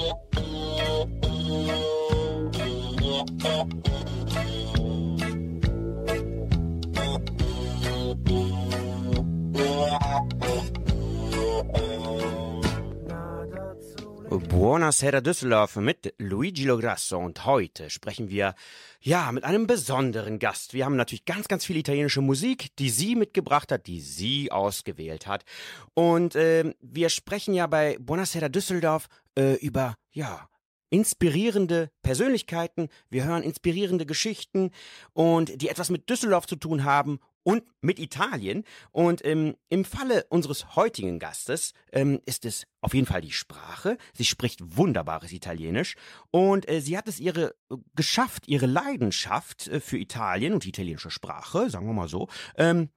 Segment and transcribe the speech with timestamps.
[0.00, 0.49] Thank you.
[14.50, 18.56] Buonasera Düsseldorf mit Luigi Lograsso und heute sprechen wir
[19.00, 20.74] ja mit einem besonderen Gast.
[20.74, 25.28] Wir haben natürlich ganz, ganz viel italienische Musik, die sie mitgebracht hat, die sie ausgewählt
[25.28, 25.44] hat.
[25.94, 29.06] Und äh, wir sprechen ja bei Buonasera Düsseldorf
[29.38, 30.48] äh, über ja
[30.90, 34.72] inspirierende Persönlichkeiten, wir hören inspirierende Geschichten
[35.12, 38.64] und die etwas mit Düsseldorf zu tun haben und mit Italien.
[38.92, 43.98] Und ähm, im Falle unseres heutigen Gastes ähm, ist es auf jeden Fall die Sprache.
[44.14, 45.96] Sie spricht wunderbares Italienisch
[46.30, 50.68] und äh, sie hat es ihre äh, geschafft, ihre Leidenschaft äh, für Italien und die
[50.68, 52.88] italienische Sprache, sagen wir mal so, ähm,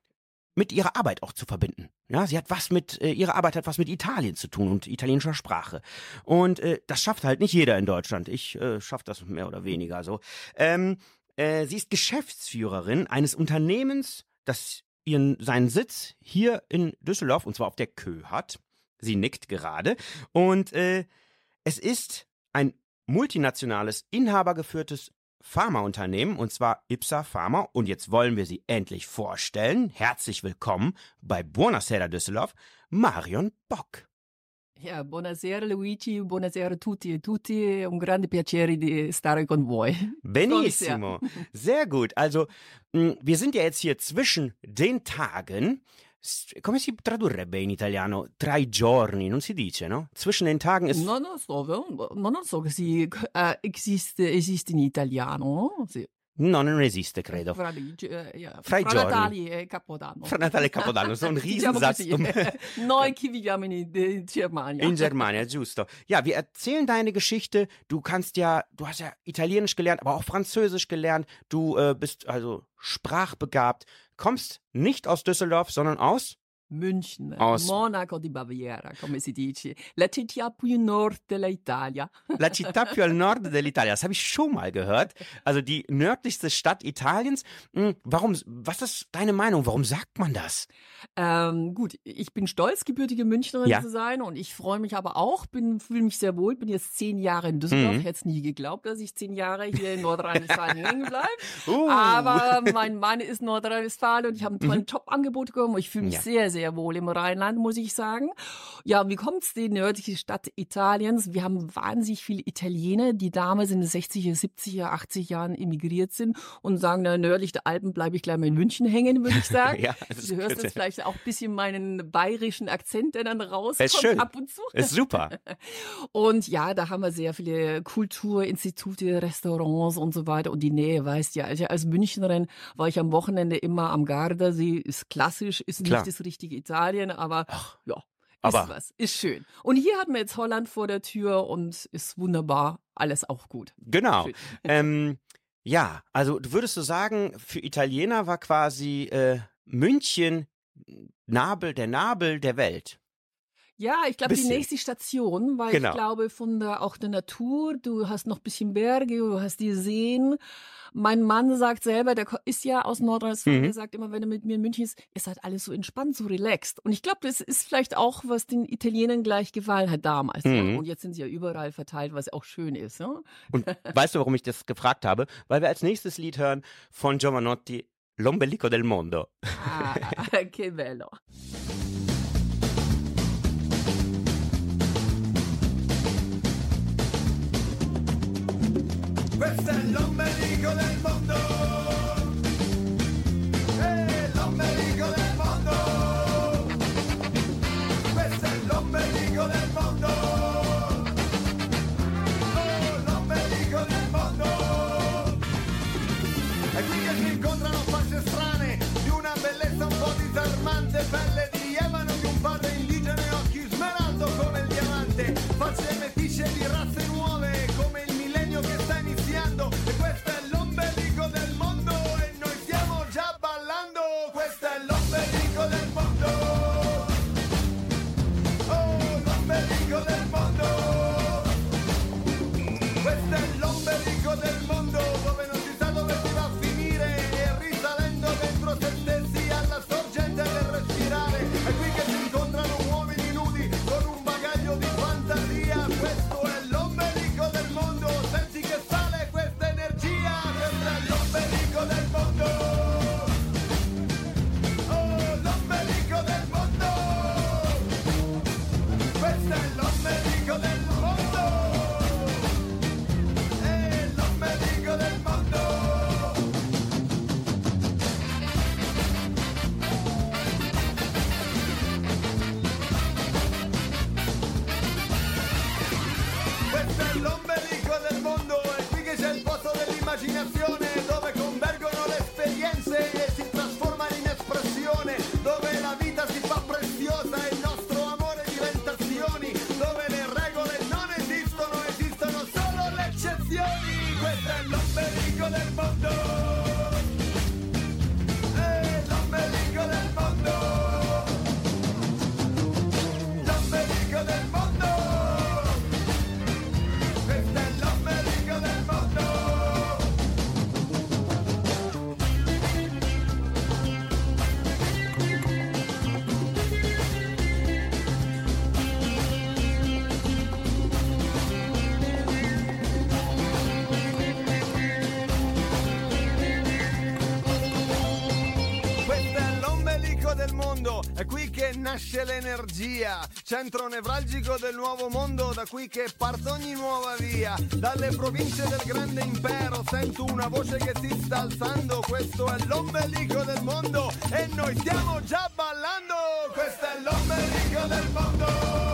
[0.56, 1.90] mit ihrer Arbeit auch zu verbinden.
[2.10, 4.86] Ja, sie hat was mit äh, ihre Arbeit hat was mit Italien zu tun und
[4.86, 5.82] italienischer Sprache.
[6.24, 8.30] Und äh, das schafft halt nicht jeder in Deutschland.
[8.30, 10.20] Ich äh, schaffe das mehr oder weniger so.
[10.56, 10.98] Ähm,
[11.36, 17.68] äh, sie ist Geschäftsführerin eines Unternehmens, das ihren seinen Sitz hier in Düsseldorf und zwar
[17.68, 18.60] auf der Kö hat.
[19.00, 19.98] Sie nickt gerade
[20.32, 21.06] und äh,
[21.64, 22.74] es ist ein
[23.06, 27.68] multinationales, inhabergeführtes Pharmaunternehmen, und zwar Ipsa Pharma.
[27.74, 29.90] Und jetzt wollen wir sie endlich vorstellen.
[29.90, 32.56] Herzlich willkommen bei Buonasera Düsseldorf,
[32.90, 34.08] Marion Bock.
[34.84, 37.64] Ja, buonasera Luigi, buonasera a tutti e tutti.
[37.64, 39.96] È un grande piacere di stare con voi.
[40.22, 41.20] Benissimo.
[41.54, 42.12] Sehr gut.
[42.16, 42.48] Also,
[42.92, 45.82] wir sind ja jetzt hier zwischen den Tagen
[46.62, 48.28] come si tradurrebbe in italiano?
[48.38, 50.10] Tra i giorni, non si dice, no?
[50.14, 51.04] Zwischen den Tagen ist.
[51.04, 51.64] Non lo so,
[52.16, 55.86] non so che si, uh, esiste, esiste in italiano.
[55.88, 56.06] Sì.
[56.36, 57.54] No, non esiste, credo.
[57.54, 58.60] Fra, uh, yeah.
[58.62, 59.12] Fra i giorni.
[59.12, 60.26] Natali e Capodanno.
[60.26, 62.02] Fra Natale e Capodanno, sono un Riesensatz.
[62.02, 62.28] diciamo
[62.88, 64.84] Noi che viviamo in, in Germania.
[64.84, 65.86] In Germania, giusto.
[66.08, 67.68] Ja, wir erzählen deine Geschichte.
[67.88, 71.28] Du kannst ja, du hast ja Italienisch gelernt, aber auch Französisch gelernt.
[71.50, 73.86] Du äh, bist also sprachbegabt,
[74.18, 76.38] kommst nicht aus Düsseldorf, sondern aus
[76.74, 79.76] München, Aus Monaco di Baviera, come si dice.
[79.96, 82.10] La città più nord dell'Italia.
[82.40, 83.92] La città più al nord dell'Italia.
[83.94, 85.14] Das habe ich schon mal gehört.
[85.44, 87.44] Also die nördlichste Stadt Italiens.
[88.04, 89.66] Warum, was ist deine Meinung?
[89.66, 90.68] Warum sagt man das?
[91.16, 93.82] Ähm, gut, ich bin stolz, gebürtige Münchnerin Ja.
[93.82, 96.98] zu sein und ich freue mich aber auch, bin, fühle mich sehr wohl, bin jetzt
[96.98, 97.96] zehn Jahre in Düsseldorf.
[97.98, 98.00] Mhm.
[98.02, 101.28] Hätte es nie geglaubt, dass ich zehn Jahre hier in Nordrhein-Westfalen hängen bleibe.
[101.68, 101.90] Uh.
[101.90, 105.78] Aber mein Mann ist Nordrhein-Westfalen und ich habe einen tollen Jobangebot bekommen.
[105.78, 106.22] Ich fühle mich Ja.
[106.22, 108.30] sehr, sehr wohl im Rheinland, muss ich sagen.
[108.86, 111.34] Ja, wie kommt's die nördliche Stadt Italiens?
[111.34, 116.38] Wir haben wahnsinnig viele Italiener, die damals in den 60er, 70er, 80er Jahren emigriert sind
[116.62, 119.46] und sagen, na, nördlich der Alpen bleibe ich gleich mal in München hängen, würde ich
[119.48, 119.82] sagen.
[119.82, 124.00] Ja, du hörst jetzt vielleicht auch ein bisschen meinen bayerischen Akzent, der dann rauskommt Ist
[124.00, 124.20] schön.
[124.20, 124.62] ab und zu.
[124.74, 125.30] Ist super.
[126.12, 127.82] Und ja, da haben wir sehr viele
[128.34, 130.52] Kulturinstitute, Restaurants und so weiter.
[130.52, 134.78] Und die Nähe weißt ja, also als Münchnerin war ich am Wochenende immer am Gardasee.
[134.78, 136.02] Ist klassisch, ist Klar.
[136.02, 137.46] nicht das richtige Italien, aber
[137.86, 138.04] ja, ist
[138.44, 139.46] aber- was, ist schön.
[139.64, 143.74] Und hier hatten wir jetzt Holland vor der Tür und ist wunderbar, alles auch gut.
[143.78, 144.28] Genau.
[144.64, 145.18] Ähm,
[145.64, 150.48] ja, also du würdest so sagen, für Italiener war quasi äh, München
[151.26, 153.00] Nabel, der Nabel der Welt.
[153.78, 155.90] Ja, ich glaube, die nächste Station, weil Genau.
[155.90, 159.60] ich glaube, von der, auch der Natur, du hast noch ein bisschen Berge, du hast
[159.60, 160.36] die Seen.
[160.94, 163.64] Mein Mann sagt selber, der ist ja aus Nordrhein-Westfalen, Mhm.
[163.64, 166.16] der sagt immer, wenn er mit mir in München ist, ist halt alles so entspannt,
[166.16, 166.80] so relaxed.
[166.86, 170.44] Und ich glaube, das ist vielleicht auch, was den Italienern gleich gefallen hat damals.
[170.46, 170.78] Mhm.
[170.78, 173.00] Und jetzt sind sie ja überall verteilt, was auch schön ist.
[173.00, 173.22] Ja?
[173.52, 175.26] Und weißt du, warum ich das gefragt habe?
[175.48, 177.88] Weil wir als nächstes Lied hören von Giovanotti,
[178.20, 179.26] L'ombelico del mondo.
[179.66, 179.96] Ah,
[180.52, 181.10] che bello.
[189.56, 191.36] Questo è l'ombelico del mondo.
[193.78, 195.72] È l'ombelico del mondo.
[198.14, 200.08] Questo è l'ombelico del mondo.
[202.56, 205.38] Oh, l'ombelico del mondo.
[206.74, 211.53] È qui che si incontrano facce strane di una bellezza un po' disarmante, pelle
[331.84, 337.56] nasce l'energia, centro nevralgico del nuovo mondo, da qui che parte ogni nuova via.
[337.76, 343.44] Dalle province del grande impero sento una voce che si sta alzando, questo è l'ombelico
[343.44, 346.16] del mondo e noi stiamo già ballando.
[346.54, 348.93] Questo è l'ombelico del mondo.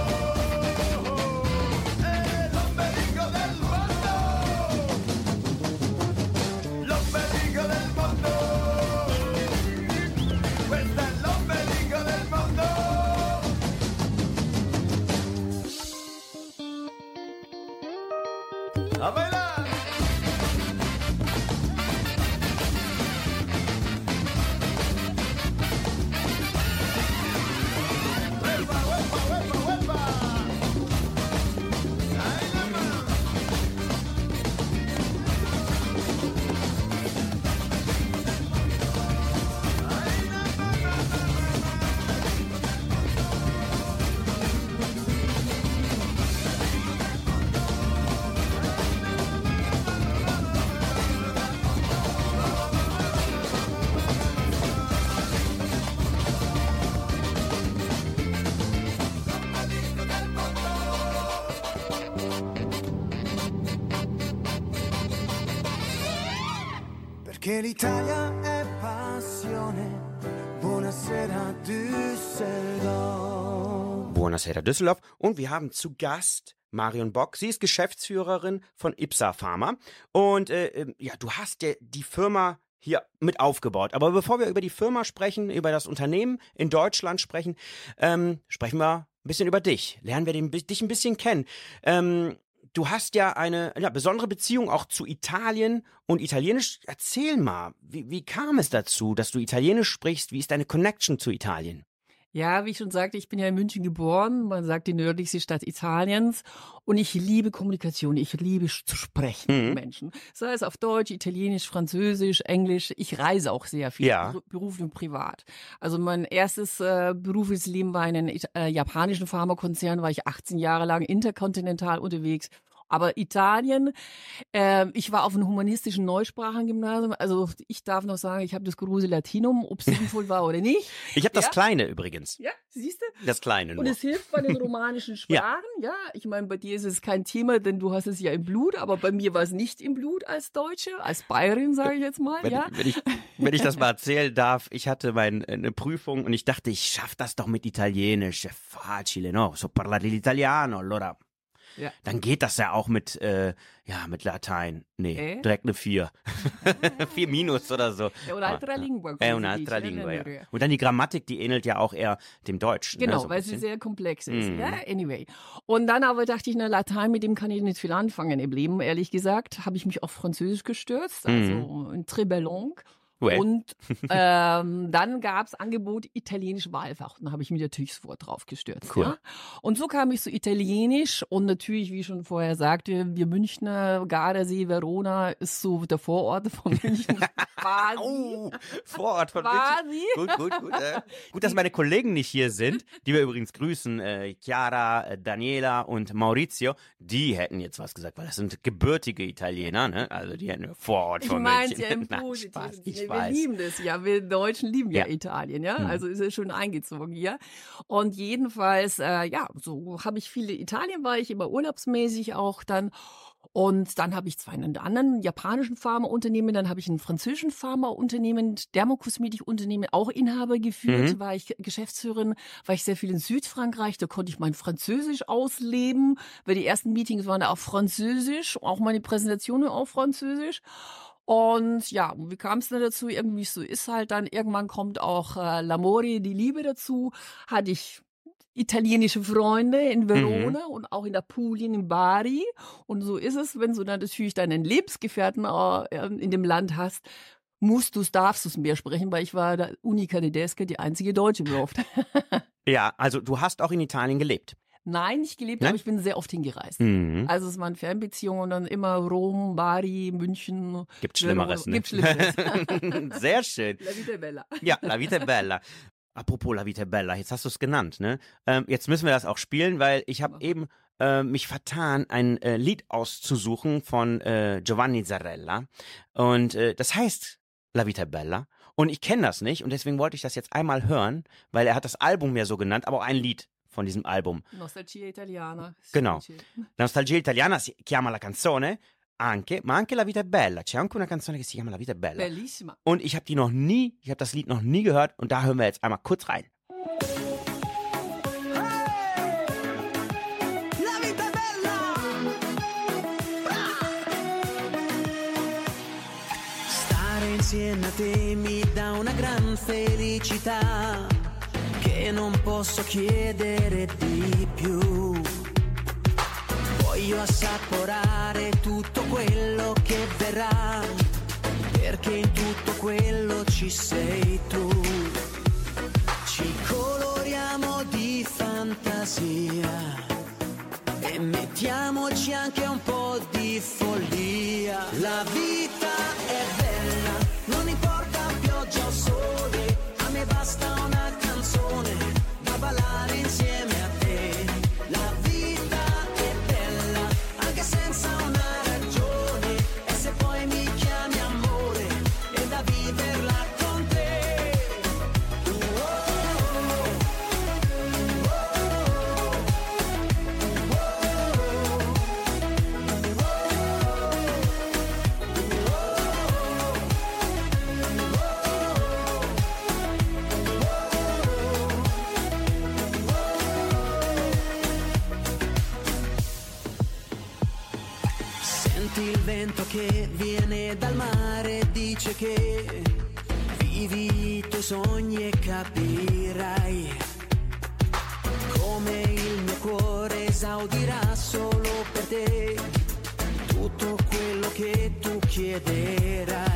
[74.49, 77.37] Buonasera Düsseldorf und wir haben zu Gast Marion Bock.
[77.37, 79.77] Sie ist Geschäftsführerin von Ipsa Pharma
[80.11, 83.93] und äh, äh, ja, du hast ja die Firma hier mit aufgebaut.
[83.93, 87.55] Aber bevor wir über die Firma sprechen, über das Unternehmen in Deutschland sprechen,
[87.97, 89.99] ähm, sprechen wir ein bisschen über dich.
[90.01, 91.45] Lernen wir den, dich ein bisschen kennen.
[91.83, 92.37] Ähm,
[92.73, 96.79] du hast ja eine ja, besondere Beziehung auch zu Italien und Italienisch.
[96.85, 100.31] Erzähl mal, wie, wie kam es dazu, dass du Italienisch sprichst?
[100.31, 101.85] Wie ist deine Connection zu Italien?
[102.31, 104.43] Ja, wie ich schon sagte, ich bin ja in München geboren.
[104.43, 106.43] Man sagt die nördlichste Stadt Italiens.
[106.85, 108.17] Und ich liebe Kommunikation.
[108.17, 109.65] Ich liebe zu sprechen Mhm.
[109.65, 110.11] mit Menschen.
[110.33, 112.93] Sei es auf Deutsch, Italienisch, Französisch, Englisch.
[112.97, 114.29] Ich reise auch sehr viel, Ja.
[114.31, 115.43] beru- beruflich und privat.
[115.79, 120.57] Also mein erstes äh, berufliches Leben war in einem äh, japanischen Pharmakonzern, war ich 18
[120.59, 122.49] Jahre lang interkontinental unterwegs.
[122.89, 123.93] Aber Italien,
[124.51, 127.13] äh, ich war auf einem humanistischen Neusprachengymnasium.
[127.17, 130.59] Also ich darf noch sagen, ich habe das große Latinum, ob es sinnvoll war oder
[130.59, 130.89] nicht.
[131.15, 131.51] Ich habe das Ja?
[131.51, 132.37] Kleine übrigens.
[132.37, 133.25] Ja, siehst du?
[133.25, 133.83] Das Kleine nur.
[133.83, 135.93] Und es hilft bei den romanischen Sprachen, ja.
[136.13, 138.75] Ich meine, bei dir ist es kein Thema, denn du hast es ja im Blut,
[138.75, 142.19] aber bei mir war es nicht im Blut als Deutsche, als Bayerin, sage ich jetzt
[142.19, 142.67] mal, wenn, ja.
[142.71, 143.01] wenn, ich,
[143.37, 146.81] wenn ich das mal erzählen darf, ich hatte mein, eine Prüfung und ich dachte, ich
[146.81, 148.47] schaff das doch mit Italienisch.
[148.53, 149.53] Facile, no?
[149.55, 151.17] So parlare l'italiano, allora.
[151.77, 151.91] Ja.
[152.03, 153.53] Dann geht das ja auch mit, äh,
[153.85, 154.85] ja, mit Latein.
[154.97, 155.41] Nee, Eh?
[155.41, 156.11] direkt eine 4.
[157.13, 158.11] 4 minus oder so.
[158.27, 160.35] È un'altra lingua, dice, lingua, ne?
[160.35, 160.41] ja.
[160.51, 162.99] Und dann die Grammatik, die ähnelt ja auch eher dem Deutschen.
[162.99, 163.19] Genau, ne?
[163.19, 164.49] so ein weil sie sehr komplex ist.
[164.49, 164.59] Mhm.
[164.59, 165.25] Ja, anyway.
[165.65, 168.51] Und dann aber dachte ich, na, Latein, mit dem kann ich nicht viel anfangen im
[168.51, 169.65] Leben, ehrlich gesagt.
[169.65, 172.49] Habe ich mich auf Französisch gestürzt, also in très belle
[173.19, 173.37] Ouais.
[173.37, 173.75] Und
[174.09, 177.19] ähm, dann gab's Angebot Italienisch Wahlfach.
[177.19, 178.95] Und da habe ich mich natürlich sofort drauf gestürzt.
[178.95, 179.05] Cool.
[179.05, 179.17] Ja?
[179.61, 184.05] Und so kam ich zu Italienisch und natürlich, wie ich schon vorher sagte, wir Münchner,
[184.07, 187.19] Gardasee, Verona ist so der Vorort von München
[187.57, 188.01] quasi.
[188.01, 188.51] Oh,
[188.85, 189.59] Vorort von München.
[189.59, 190.03] quasi.
[190.15, 190.73] Gut, gut, gut.
[190.73, 191.01] Äh.
[191.31, 193.99] Gut, dass meine Kollegen nicht hier sind, die wir übrigens grüßen.
[193.99, 196.75] Äh, Chiara, äh, Daniela und Maurizio.
[196.99, 200.09] Die hätten jetzt was gesagt, weil das sind gebürtige Italiener, ne?
[200.09, 201.83] Also die hätten Vorort Ich von meins München.
[201.89, 202.81] ja im Nein, Positiven.
[202.83, 203.08] Ich.
[203.09, 203.35] Wir weiß.
[203.35, 204.03] lieben das ja.
[204.05, 205.13] Wir Deutschen lieben ja, Ja.
[205.13, 205.79] Italien, ja.
[205.79, 205.85] Mhm.
[205.87, 207.37] Also ist es schön eingezogen hier.
[207.87, 212.91] Und jedenfalls, äh, ja, so habe ich viele Italien war ich immer urlaubsmäßig auch dann.
[213.51, 218.55] Und dann habe ich zwar einen anderen japanischen Pharmaunternehmen, dann habe ich einen französischen Pharmaunternehmen,
[218.75, 221.19] Dermokosmetikunternehmen, auch Inhaber geführt, Mhm.
[221.19, 222.35] war ich Geschäftsführerin,
[222.65, 226.93] war ich sehr viel in Südfrankreich, da konnte ich mein Französisch ausleben, weil die ersten
[226.93, 230.61] Meetings waren auf Französisch, auch meine Präsentationen auf Französisch.
[231.29, 233.07] Und ja, wie kam es denn dazu?
[233.07, 237.11] Irgendwie so ist halt dann, irgendwann kommt auch äh, L'Amore, die Liebe dazu.
[237.45, 238.01] Hatte ich
[238.55, 242.43] italienische Freunde in Verona und auch in Apulien, in Bari.
[242.87, 247.05] Und so ist es, wenn du dann natürlich deinen Lebensgefährten äh, in dem Land hast,
[247.59, 251.13] musst du, darfst du es mehr sprechen, weil ich war da Unica Tedesca, die einzige
[251.13, 251.75] Deutsche überhaupt.
[252.65, 254.55] Ja, also du hast auch in Italien gelebt.
[254.85, 255.69] Nein, nicht gelebt, Nein?
[255.69, 256.79] aber ich bin sehr oft hingereist.
[256.79, 257.25] Mhm.
[257.27, 260.85] Also es waren Fernbeziehungen und dann immer Rom, Bari, München.
[261.01, 261.73] Gibt Schlimmeres, ne?
[261.73, 262.33] Gibt Schlimmeres.
[263.19, 263.77] Sehr schön.
[263.81, 264.45] La vita bella.
[264.61, 265.61] Ja, La Vita Bella.
[266.13, 268.19] Apropos La Vita Bella, jetzt hast du es genannt, ne?
[268.47, 270.67] Ähm, jetzt müssen wir das auch spielen, weil ich habe eben
[270.99, 275.65] äh, mich vertan, ein äh, Lied auszusuchen von äh, Giovanni Zarella.
[276.13, 277.39] Und äh, das heißt
[277.73, 278.47] La Vita Bella.
[278.75, 281.75] Und ich kenne das nicht und deswegen wollte ich das jetzt einmal hören, weil er
[281.75, 284.41] hat das Album ja so genannt, aber auch ein Lied von diesem Album.
[284.51, 285.73] Nostalgia italiana.
[285.79, 286.17] si Genau.
[286.17, 286.35] dice.
[286.55, 288.79] La nostalgia italiana si chiama la canzone,
[289.17, 290.63] anche, ma anche La Vita è Bella.
[290.63, 292.23] C'è anche una canzone che si chiama La Vita è Bella.
[292.23, 292.77] Bellissima.
[292.83, 295.43] Und ich habe die noch nie, ich habe das Lied noch nie gehört und da
[295.43, 296.45] hören wir jetzt einmal kurz rein.
[300.79, 302.89] La vita è bella!
[306.67, 311.07] Stare insieme a te mi dà una gran felicità
[312.11, 315.11] non posso chiedere di più.
[316.83, 320.81] Voglio assaporare tutto quello che verrà,
[321.71, 324.69] perché in tutto quello ci sei tu.
[326.25, 330.07] Ci coloriamo di fantasia
[331.01, 334.85] e mettiamoci anche un po' di follia.
[334.99, 335.93] La vita
[336.27, 340.99] è bella, non importa pioggia o sole, a me basta una
[342.69, 343.68] da ballare insieme
[379.39, 382.83] vento che viene dal mare, dice che
[383.59, 386.93] vivi i tuoi sogni e capirai
[388.57, 392.57] come il mio cuore esaudirà solo per te
[393.47, 396.48] tutto quello che tu chiederai.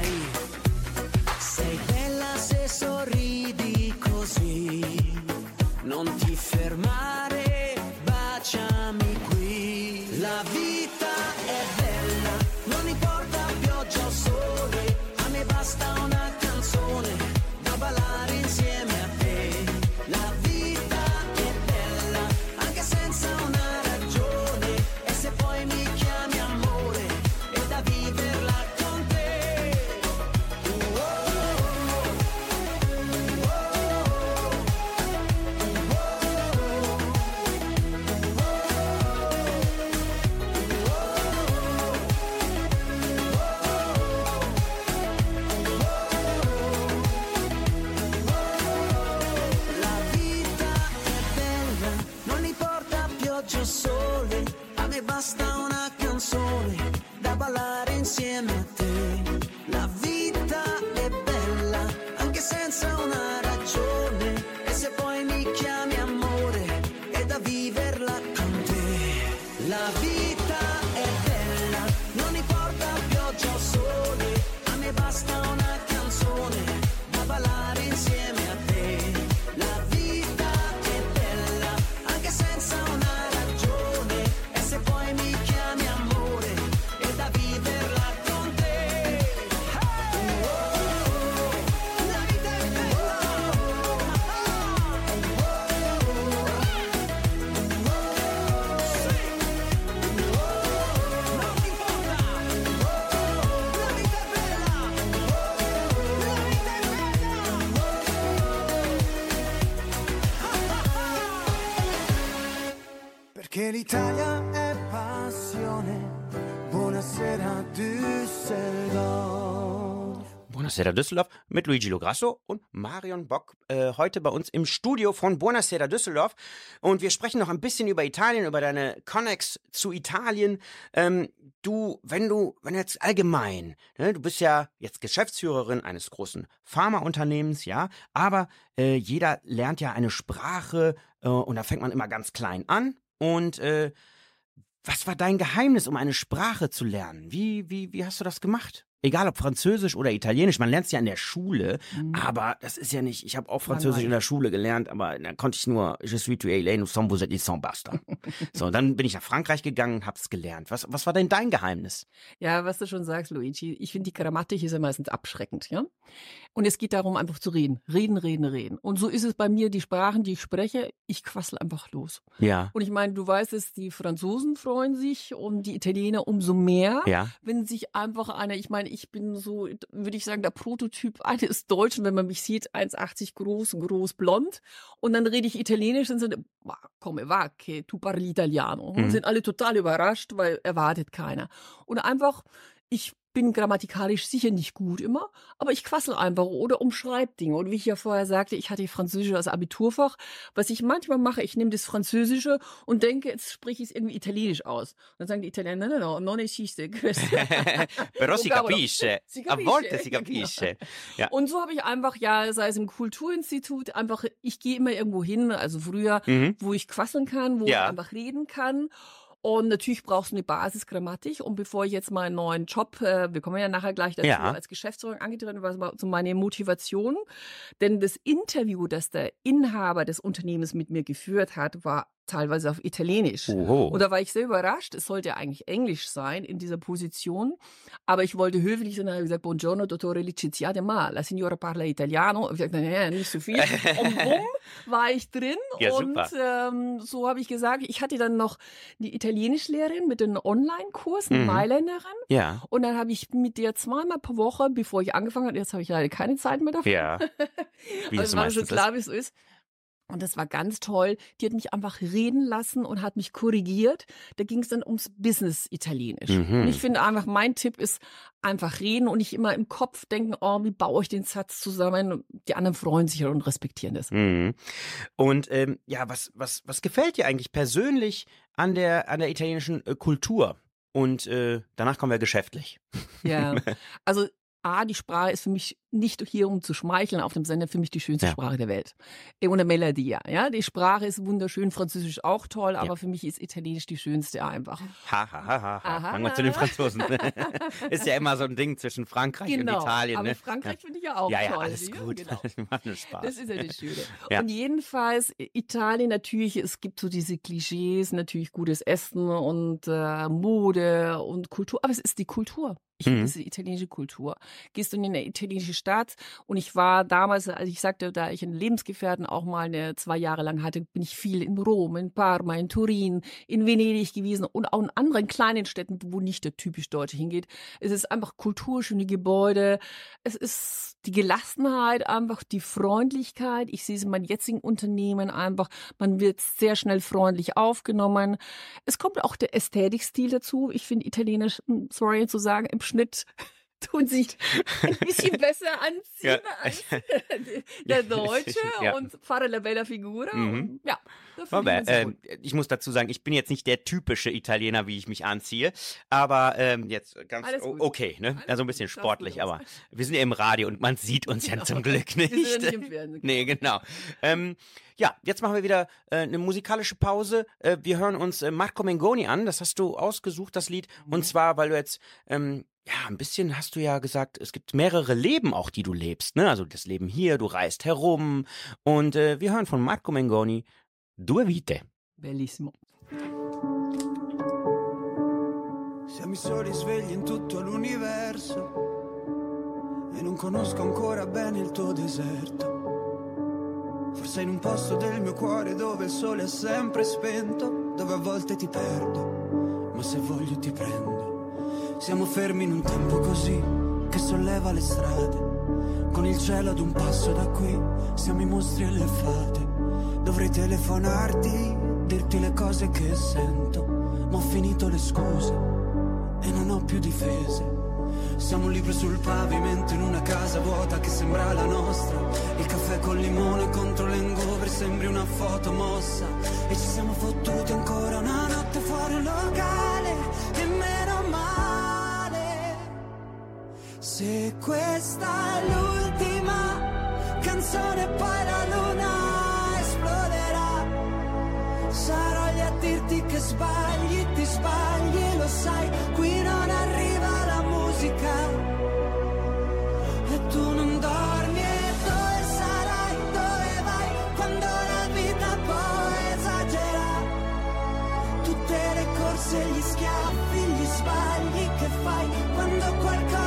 [120.74, 125.38] Buonasera Düsseldorf mit Luigi Lograsso und Marion Bock äh, heute bei uns im Studio von
[125.38, 126.36] Buonasera Düsseldorf
[126.82, 130.58] und wir sprechen noch ein bisschen über Italien, über deine Connex zu Italien.
[130.94, 131.30] Ähm,
[131.62, 137.66] du, wenn du, wenn jetzt allgemein, ne, du bist ja jetzt Geschäftsführerin eines großen Pharmaunternehmens,
[137.66, 142.34] ja, aber äh, jeder lernt ja eine Sprache äh, und da fängt man immer ganz
[142.34, 143.92] klein an und äh,
[144.84, 147.32] was war dein Geheimnis, um eine Sprache zu lernen?
[147.32, 148.88] Wie, wie, wie hast du das gemacht?
[149.04, 152.16] Egal ob Französisch oder Italienisch, man lernt es ja in der Schule, Mhm.
[152.16, 154.06] aber das ist ja nicht, ich habe auch Französisch Langweilig.
[154.06, 157.22] in der Schule gelernt, aber da konnte ich nur, je suis tu nous sommes vous
[157.22, 158.00] êtes, sont basta.
[158.54, 160.72] so, dann bin ich nach Frankreich gegangen und hab's gelernt.
[160.72, 162.08] Was, was war denn dein Geheimnis?
[162.40, 165.84] Ja, was du schon sagst, Luigi, ich finde, die Grammatik ist ja meistens abschreckend, ja?
[166.54, 167.82] Und es geht darum, einfach zu reden.
[167.92, 168.78] Reden, reden, reden.
[168.78, 172.22] Und so ist es bei mir, die Sprachen, die ich spreche, ich quassel einfach los.
[172.40, 172.70] Ja.
[172.74, 177.02] Und ich meine, du weißt es, die Franzosen freuen sich und die Italiener umso mehr,
[177.08, 177.30] Ja.
[177.42, 181.68] wenn sich einfach einer, ich meine, ich bin so, würde ich sagen, der Prototyp eines
[181.68, 184.62] Deutschen, wenn man mich sieht, 1,80 groß, groß, blond.
[185.00, 188.84] Und dann rede ich Italienisch und sind, "Ma, come va, che tu parli italiano.
[188.84, 189.10] Und Mhm.
[189.10, 191.50] sind alle total überrascht, weil erwartet keiner.
[191.86, 192.44] Und einfach,
[192.94, 197.56] ich bin grammatikalisch sicher nicht gut immer, aber ich quassel einfach oder umschreib Dinge.
[197.56, 200.18] Und wie ich ja vorher sagte, ich hatte Französisch als Abiturfach.
[200.54, 204.16] Was ich manchmal mache, ich nehme das Französische und denke, jetzt spreche ich es irgendwie
[204.16, 204.92] italienisch aus.
[204.92, 207.26] Und dann sagen die Italiener, no, no, no, non esiste questo.
[208.20, 209.22] Però si capisce.
[209.26, 210.24] Si A capisce, volte si genau.
[210.24, 210.78] capisce.
[211.18, 211.30] Ja.
[211.30, 215.24] Und so habe ich einfach, ja, sei es im Kulturinstitut, einfach, ich gehe immer irgendwo
[215.24, 216.56] hin, also früher, Mhm.
[216.60, 217.86] wo ich quasseln kann, wo Ja.
[217.86, 218.90] ich einfach reden kann.
[219.46, 221.42] Und natürlich brauchst du eine Basisgrammatik.
[221.42, 224.54] Und bevor ich jetzt meinen neuen Job, äh, wir kommen ja nachher gleich dazu, Ja.
[224.54, 227.18] als Geschäftsführerin angetreten war, war so meine Motivation.
[227.82, 232.84] Denn das Interview, das der Inhaber des Unternehmens mit mir geführt hat, war teilweise auf
[232.84, 233.50] Italienisch.
[233.50, 233.88] Oho.
[233.88, 234.96] Und da war ich sehr überrascht.
[234.96, 237.56] Es sollte eigentlich Englisch sein in dieser Position.
[238.06, 241.86] Aber ich wollte höflich sein und habe gesagt, Buongiorno, dottore licenziate, ma la signora parla
[241.86, 242.48] italiano.
[242.48, 243.60] Und ich sagte, naja, nicht so viel.
[244.02, 244.46] Und bumm,
[244.86, 245.56] war ich drin.
[245.80, 248.58] Ja, und ähm, so habe ich gesagt, ich hatte dann noch
[249.00, 251.46] die Italienischlehrerin mit den Online-Kursen, Mhm.
[251.48, 252.00] Mailänderin.
[252.30, 252.62] ja.
[252.70, 255.82] Und dann habe ich mit der zweimal pro Woche, bevor ich angefangen habe, jetzt habe
[255.84, 256.92] ich leider keine Zeit mehr dafür.
[256.92, 257.20] Ja.
[258.10, 259.34] Wie also war meistens klar, wie es so ist.
[260.12, 261.18] Und das war ganz toll.
[261.40, 264.06] Die hat mich einfach reden lassen und hat mich korrigiert.
[264.36, 266.30] Da ging es dann ums Business Italienisch.
[266.30, 266.62] Mhm.
[266.62, 268.02] Und ich finde einfach, mein Tipp ist
[268.42, 272.24] einfach reden und nicht immer im Kopf denken, oh, wie baue ich den Satz zusammen?
[272.48, 274.12] Die anderen freuen sich und respektieren das.
[274.12, 274.54] Mhm.
[275.16, 279.86] Und ähm, ja, was, was, was gefällt dir eigentlich persönlich an der, an der italienischen
[279.86, 280.58] äh, Kultur?
[280.92, 282.80] Und äh, danach kommen wir geschäftlich.
[283.24, 283.56] Ja.
[284.06, 284.28] Also
[284.64, 287.78] A, die Sprache ist für mich nicht hier, um zu schmeicheln auf dem Sender, für
[287.78, 288.32] mich die schönste Ja.
[288.32, 288.96] Sprache der Welt.
[289.42, 290.50] E una melodia, ja.
[290.50, 292.96] Die Sprache ist wunderschön, Französisch auch toll, aber Ja.
[292.96, 294.82] für mich ist Italienisch die schönste einfach.
[295.12, 295.82] Ha, ha, ha, ha.
[295.84, 296.12] Aha.
[296.12, 297.04] Sagen wir zu den Franzosen.
[297.92, 300.18] ist ja immer so ein Ding zwischen Frankreich und Italien.
[300.18, 300.36] aber ne?
[300.36, 301.64] Frankreich finde ich ja auch ja, ja, toll.
[301.66, 302.16] alles ja, gut.
[302.18, 302.42] Genau.
[302.72, 303.22] Macht nur Spaß.
[303.24, 303.94] Das ist ja das Schöne.
[304.32, 304.40] Ja.
[304.40, 311.22] Und jedenfalls, Italien natürlich, es gibt so diese Klischees, natürlich gutes Essen und äh, Mode
[311.22, 312.78] und Kultur, aber es ist die Kultur.
[313.06, 313.24] Ich Mhm.
[313.24, 314.36] es ist die italienische Kultur.
[314.74, 318.44] Gehst du in eine italienische Stadt und ich war damals, als ich sagte, da ich
[318.44, 322.12] einen Lebensgefährten auch mal eine, zwei Jahre lang hatte, bin ich viel in Rom, in
[322.12, 326.56] Parma, in Turin, in Venedig gewesen und auch in anderen kleinen Städten, wo nicht der
[326.56, 327.48] typisch Deutsche hingeht.
[327.80, 329.80] Es ist einfach Kultur, schöne Gebäude,
[330.24, 333.68] es ist die Gelassenheit, einfach die Freundlichkeit.
[333.72, 335.68] Ich sehe es in meinem jetzigen Unternehmen einfach.
[335.98, 338.38] Man wird sehr schnell freundlich aufgenommen.
[338.86, 340.70] Es kommt auch der Ästhetikstil dazu.
[340.72, 343.26] Ich finde Italienisch, hm, sorry zu sagen, im Schnitt
[343.80, 344.38] tun sich
[344.84, 346.40] ein bisschen besser anziehen Ja.
[346.62, 346.84] als
[347.86, 348.96] der Deutsche Ja.
[348.96, 350.36] und fare la bella figura.
[350.36, 350.54] Mhm.
[350.54, 350.98] Und, ja,
[351.50, 352.06] sehr äh,
[352.42, 355.72] ich muss dazu sagen, ich bin jetzt nicht der typische Italiener, wie ich mich anziehe,
[356.10, 357.48] aber ähm, jetzt ganz
[357.80, 358.30] okay, ne?
[358.38, 359.60] Alles Also ein bisschen sportlich, aber
[359.92, 361.66] wir sind ja im Radio und man sieht uns ja Genau.
[361.66, 362.46] zum Glück Wir nicht.
[362.46, 363.20] sind ja nicht im Fernsehen.
[363.24, 363.80] Nee, genau.
[364.22, 364.56] Ähm,
[364.98, 367.46] ja, jetzt machen wir wieder äh, eine musikalische Pause.
[367.60, 369.46] Äh, wir hören uns äh, Marco Mengoni an.
[369.46, 370.88] Das hast du ausgesucht, das Lied.
[371.06, 371.14] Mhm.
[371.14, 374.74] Und zwar, weil du jetzt, ähm, ja, ein bisschen hast du ja gesagt, es gibt
[374.74, 376.36] mehrere Leben auch, die du lebst.
[376.36, 376.48] Ne?
[376.50, 378.46] Also das Leben hier, du reist herum.
[378.84, 380.64] Und äh, wir hören von Marco Mengoni
[381.16, 381.92] Due Vite.
[382.16, 382.72] Bellissimo.
[386.08, 394.12] Siamo i soli svegli in tutto l'universo e non conosco ancora bene il tuo deserto.
[394.16, 398.18] Forse in un posto del mio cuore dove il sole è sempre spento, dove a
[398.18, 401.98] volte ti perdo, ma se voglio ti prendo.
[402.00, 403.62] Siamo fermi in un tempo così
[404.10, 407.80] che solleva le strade, con il cielo ad un passo da qui,
[408.16, 409.63] siamo i mostri e le fate.
[410.24, 413.92] Dovrei telefonarti, dirti le cose che sento.
[414.50, 415.54] finito le scuse
[416.42, 417.82] e non ho più difese.
[418.38, 422.18] Siamo un libro sul pavimento in una casa vuota che sembra la nostra.
[422.58, 426.26] Il caffè col limone contro l'engover sembri una foto mossa.
[426.68, 430.16] E ci siamo fottuti ancora una notte fuori un locale.
[430.54, 432.76] E meno male.
[434.00, 439.33] Se questa è l'ultima canzone poi la luna.
[442.06, 448.36] Sarò lì a dirti che sbagli, ti sbagli, lo sai, qui non arriva la musica.
[450.34, 457.10] E tu non dormi e dove sarai, dove vai, quando la vita poi esagera.
[458.44, 463.43] Tutte le corse, gli schiaffi, gli sbagli che fai, quando qualcosa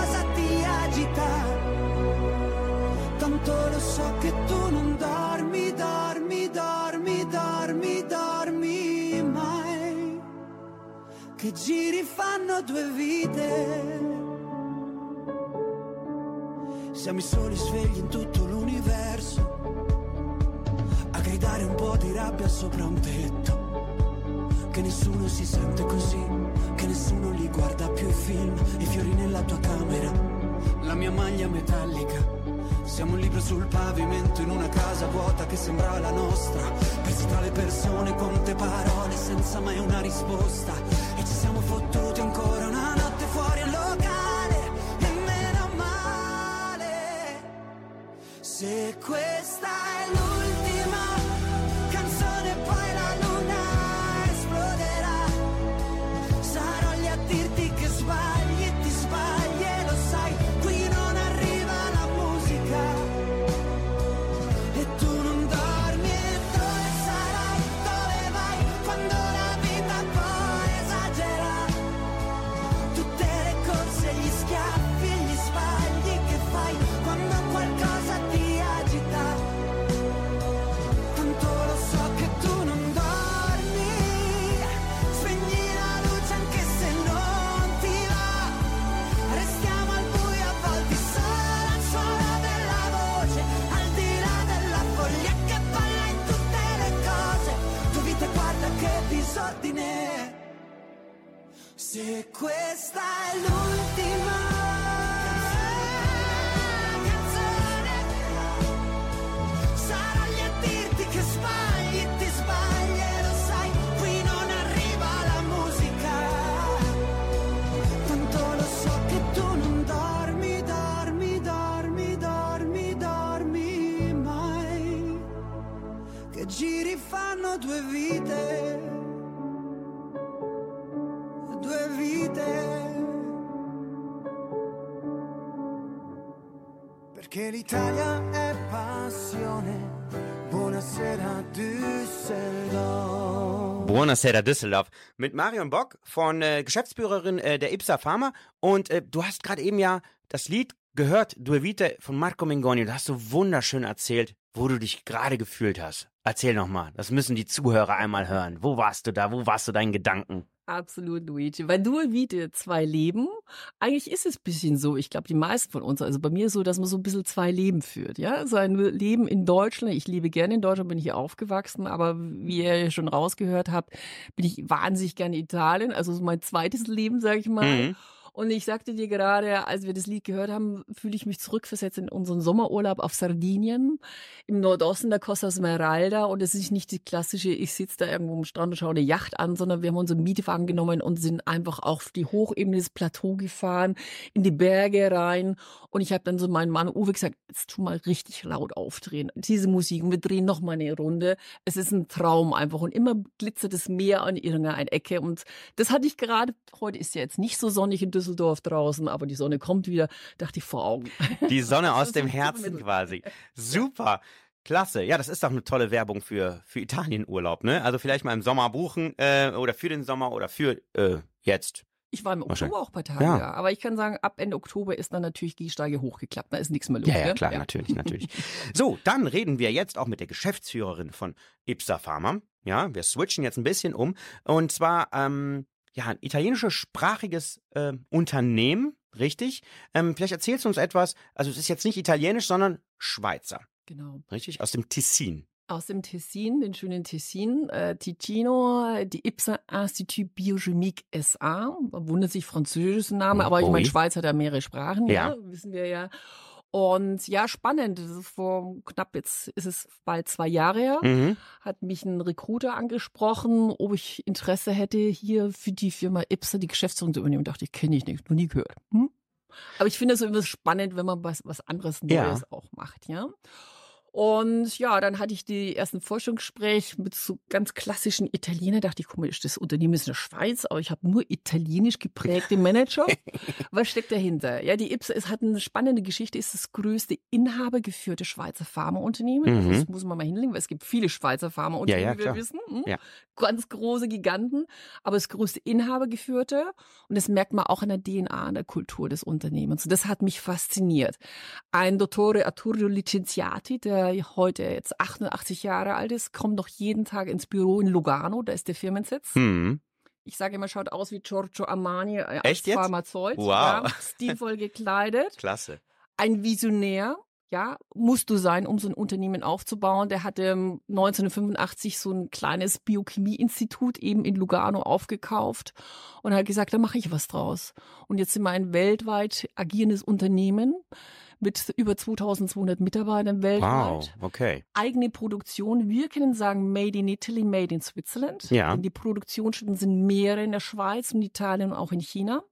[11.57, 14.14] giri fanno due vite.
[16.92, 19.59] Siamo i soli svegli in tutto l'universo.
[21.12, 23.64] A gridare un po' di rabbia sopra un tetto.
[24.71, 26.23] Che nessuno si sente così,
[26.75, 30.12] che nessuno li guarda più i film, i fiori nella tua camera,
[30.83, 32.35] la mia maglia metallica.
[32.85, 36.71] Siamo un libro sul pavimento in una casa vuota che sembra la nostra.
[37.03, 41.06] Persi tra le persone, quante parole senza mai una risposta.
[41.66, 44.70] Fottuti ancora una notte fuori al locale.
[45.00, 47.40] E meno male.
[48.40, 49.36] Se questa
[102.07, 102.25] Se
[137.37, 140.09] Perché l'Italia è passione.
[140.49, 142.64] Buonasera Düsseldorf.
[143.85, 149.22] Buonasera Düsseldorf mit Marion Bock von äh, Geschäftsführerin äh, der Ipsa Pharma und äh, du
[149.22, 152.87] hast gerade eben ja das Lied gehört, Due Vite von Marco Mengoni.
[152.87, 156.09] Du hast so wunderschön erzählt, wo du dich gerade gefühlt hast.
[156.25, 158.62] Erzähl nochmal, das müssen die Zuhörer einmal hören.
[158.62, 159.31] Wo warst du da?
[159.31, 160.46] Wo warst du deinen Gedanken?
[160.68, 161.68] Absolut, Luigi.
[161.68, 163.29] Weil du Vite zwei Leben,
[163.79, 166.64] eigentlich ist es bisschen so, ich glaube, die meisten von uns, also bei mir so,
[166.64, 168.48] dass man so ein bisschen zwei Leben führt, ja.
[168.48, 172.90] Sein Leben in Deutschland, ich lebe gerne in Deutschland, bin hier aufgewachsen, aber wie ihr
[172.90, 173.90] schon rausgehört habt,
[174.35, 177.90] bin ich wahnsinnig gerne in Italien, also so mein zweites Leben, sage ich mal.
[177.90, 177.96] Mhm.
[178.37, 181.96] Und ich sagte dir gerade, als wir das Lied gehört haben, fühle ich mich zurückversetzt
[181.96, 183.99] in unseren Sommerurlaub auf Sardinien,
[184.46, 186.27] im Nordosten der Costa Smeralda.
[186.27, 189.01] Und es ist nicht die klassische, ich sitze da irgendwo am Strand und schaue eine
[189.01, 192.90] Yacht an, sondern wir haben unseren Mietwagen genommen und sind einfach auf die Hochebene des
[192.90, 193.94] Plateau gefahren,
[194.35, 195.57] in die Berge rein.
[195.96, 199.32] Und ich habe dann so meinem Mann Uwe gesagt, jetzt tu mal richtig laut aufdrehen.
[199.35, 201.38] Diese Musik, und wir drehen noch mal eine Runde.
[201.64, 202.82] Es ist ein Traum einfach.
[202.82, 205.22] Und immer glitzert das Meer an irgendeiner Ecke.
[205.22, 205.44] Und
[205.76, 209.24] das hatte ich gerade, heute ist ja jetzt nicht so sonnig in Düsseldorf draußen, aber
[209.24, 211.11] die Sonne kommt wieder, dachte ich vor Augen.
[211.48, 213.22] Die Sonne aus dem Herzen quasi.
[213.54, 214.20] Super.
[214.64, 215.02] Klasse.
[215.02, 217.82] Ja, das ist doch eine tolle Werbung für, für Italienurlaub, ne?
[217.82, 221.86] Also vielleicht mal im Sommer buchen äh, oder für den Sommer oder für äh, jetzt.
[222.11, 222.42] Ich war im.
[222.42, 223.38] Oktober auch bei Tage, Ja.
[223.38, 223.51] ja.
[223.55, 226.53] Aber ich kann sagen, ab Ende Oktober ist dann natürlich Gehsteige hochgeklappt.
[226.53, 227.09] Da ist nichts mehr los.
[227.09, 227.35] Ja, ja, ne?
[227.35, 228.29] klar, natürlich, natürlich.
[228.75, 231.35] So, dann reden wir jetzt auch mit der Geschäftsführerin von
[231.66, 232.40] Ipsa Pharma.
[232.64, 234.14] Ja, wir switchen jetzt ein bisschen um.
[234.45, 239.62] Und zwar, ähm, ja, ein italienischsprachiges äh, Unternehmen, richtig?
[239.95, 244.21] Ähm, vielleicht erzählst du uns etwas, also es ist jetzt nicht italienisch, sondern Schweizer, Genau.
[244.31, 244.61] richtig?
[244.61, 245.47] Aus dem Tessin.
[245.68, 251.76] Aus dem Tessin, den schönen Tessin, äh, Ticino, die IPSA Institut Biochimique SA.
[251.90, 255.31] Wundert sich französischer Name, aber ich meine, Schweiz hat ja mehrere Sprachen, ja.
[255.31, 255.37] Ja.
[255.40, 256.09] wissen wir ja.
[256.70, 257.98] Und ja, spannend.
[257.98, 261.00] Das ist vor knapp jetzt ist es bald zwei Jahre her.
[261.02, 261.37] Mhm.
[261.62, 266.66] Hat mich ein Recruiter angesprochen, ob ich Interesse hätte, hier für die Firma IPSA die
[266.66, 267.44] Geschäftsführung zu übernehmen.
[267.44, 268.74] Dachte ich, kenne ich nicht, noch nie gehört.
[268.92, 269.11] Hm?
[269.79, 272.29] Aber ich finde es immer spannend, wenn man was, was anderes Ja.
[272.29, 273.26] Neues auch macht, ja.
[274.16, 278.81] Und ja, dann hatte ich die ersten Forschungsgespräche mit so ganz klassischen Italienern.
[278.81, 282.57] Dachte ich, komisch, das Unternehmen ist in der Schweiz, aber ich habe nur italienisch geprägte
[282.57, 283.05] Manager.
[283.72, 284.64] Was steckt dahinter?
[284.64, 289.66] Ja, die IPSA ist, hat eine spannende Geschichte, ist das größte inhabergeführte Schweizer Pharmaunternehmen.
[289.66, 289.70] Mhm.
[289.70, 292.40] Das muss man mal hinlegen, weil es gibt viele Schweizer Pharmaunternehmen, Ja, ja, wie wir
[292.40, 292.59] wissen.
[292.68, 292.85] Hm?
[292.87, 292.96] Ja.
[293.37, 294.64] Ganz große Giganten,
[295.02, 296.72] aber das größte inhabergeführte.
[297.11, 299.85] Und das merkt man auch an der DNA, an der Kultur des Unternehmens.
[299.85, 301.16] Und das hat mich fasziniert.
[301.70, 307.29] Ein Dottore Arturo Licenziati, der heute jetzt 88 Jahre alt ist, kommt noch jeden Tag
[307.29, 309.35] ins Büro in Lugano, da ist der Firmensitz.
[309.35, 309.81] Hm.
[310.25, 312.77] Ich sage immer, schaut aus wie Giorgio Armani äh, als Echt jetzt?
[312.77, 313.37] Pharmazeut.
[313.37, 313.47] Wow.
[313.47, 315.35] Ja, stilvoll gekleidet.
[315.38, 315.81] Klasse.
[316.16, 317.16] Ein Visionär.
[317.50, 320.09] Ja, musst du sein, um so ein Unternehmen aufzubauen.
[320.09, 325.72] Der hatte ähm, 1985 so ein kleines Biochemieinstitut eben in Lugano aufgekauft
[326.22, 327.72] und hat gesagt, da mache ich was draus.
[328.09, 330.74] Und jetzt sind wir ein weltweit agierendes Unternehmen
[331.38, 334.64] mit über 2200 Mitarbeitern weltweit Wow, okay.
[334.74, 335.88] eigene Produktion.
[335.88, 338.50] Wir können sagen Made in Italy, Made in Switzerland.
[338.50, 338.72] Ja.
[338.72, 342.42] Denn die Produktionsstätten sind mehrere in der Schweiz und Italien und auch in China.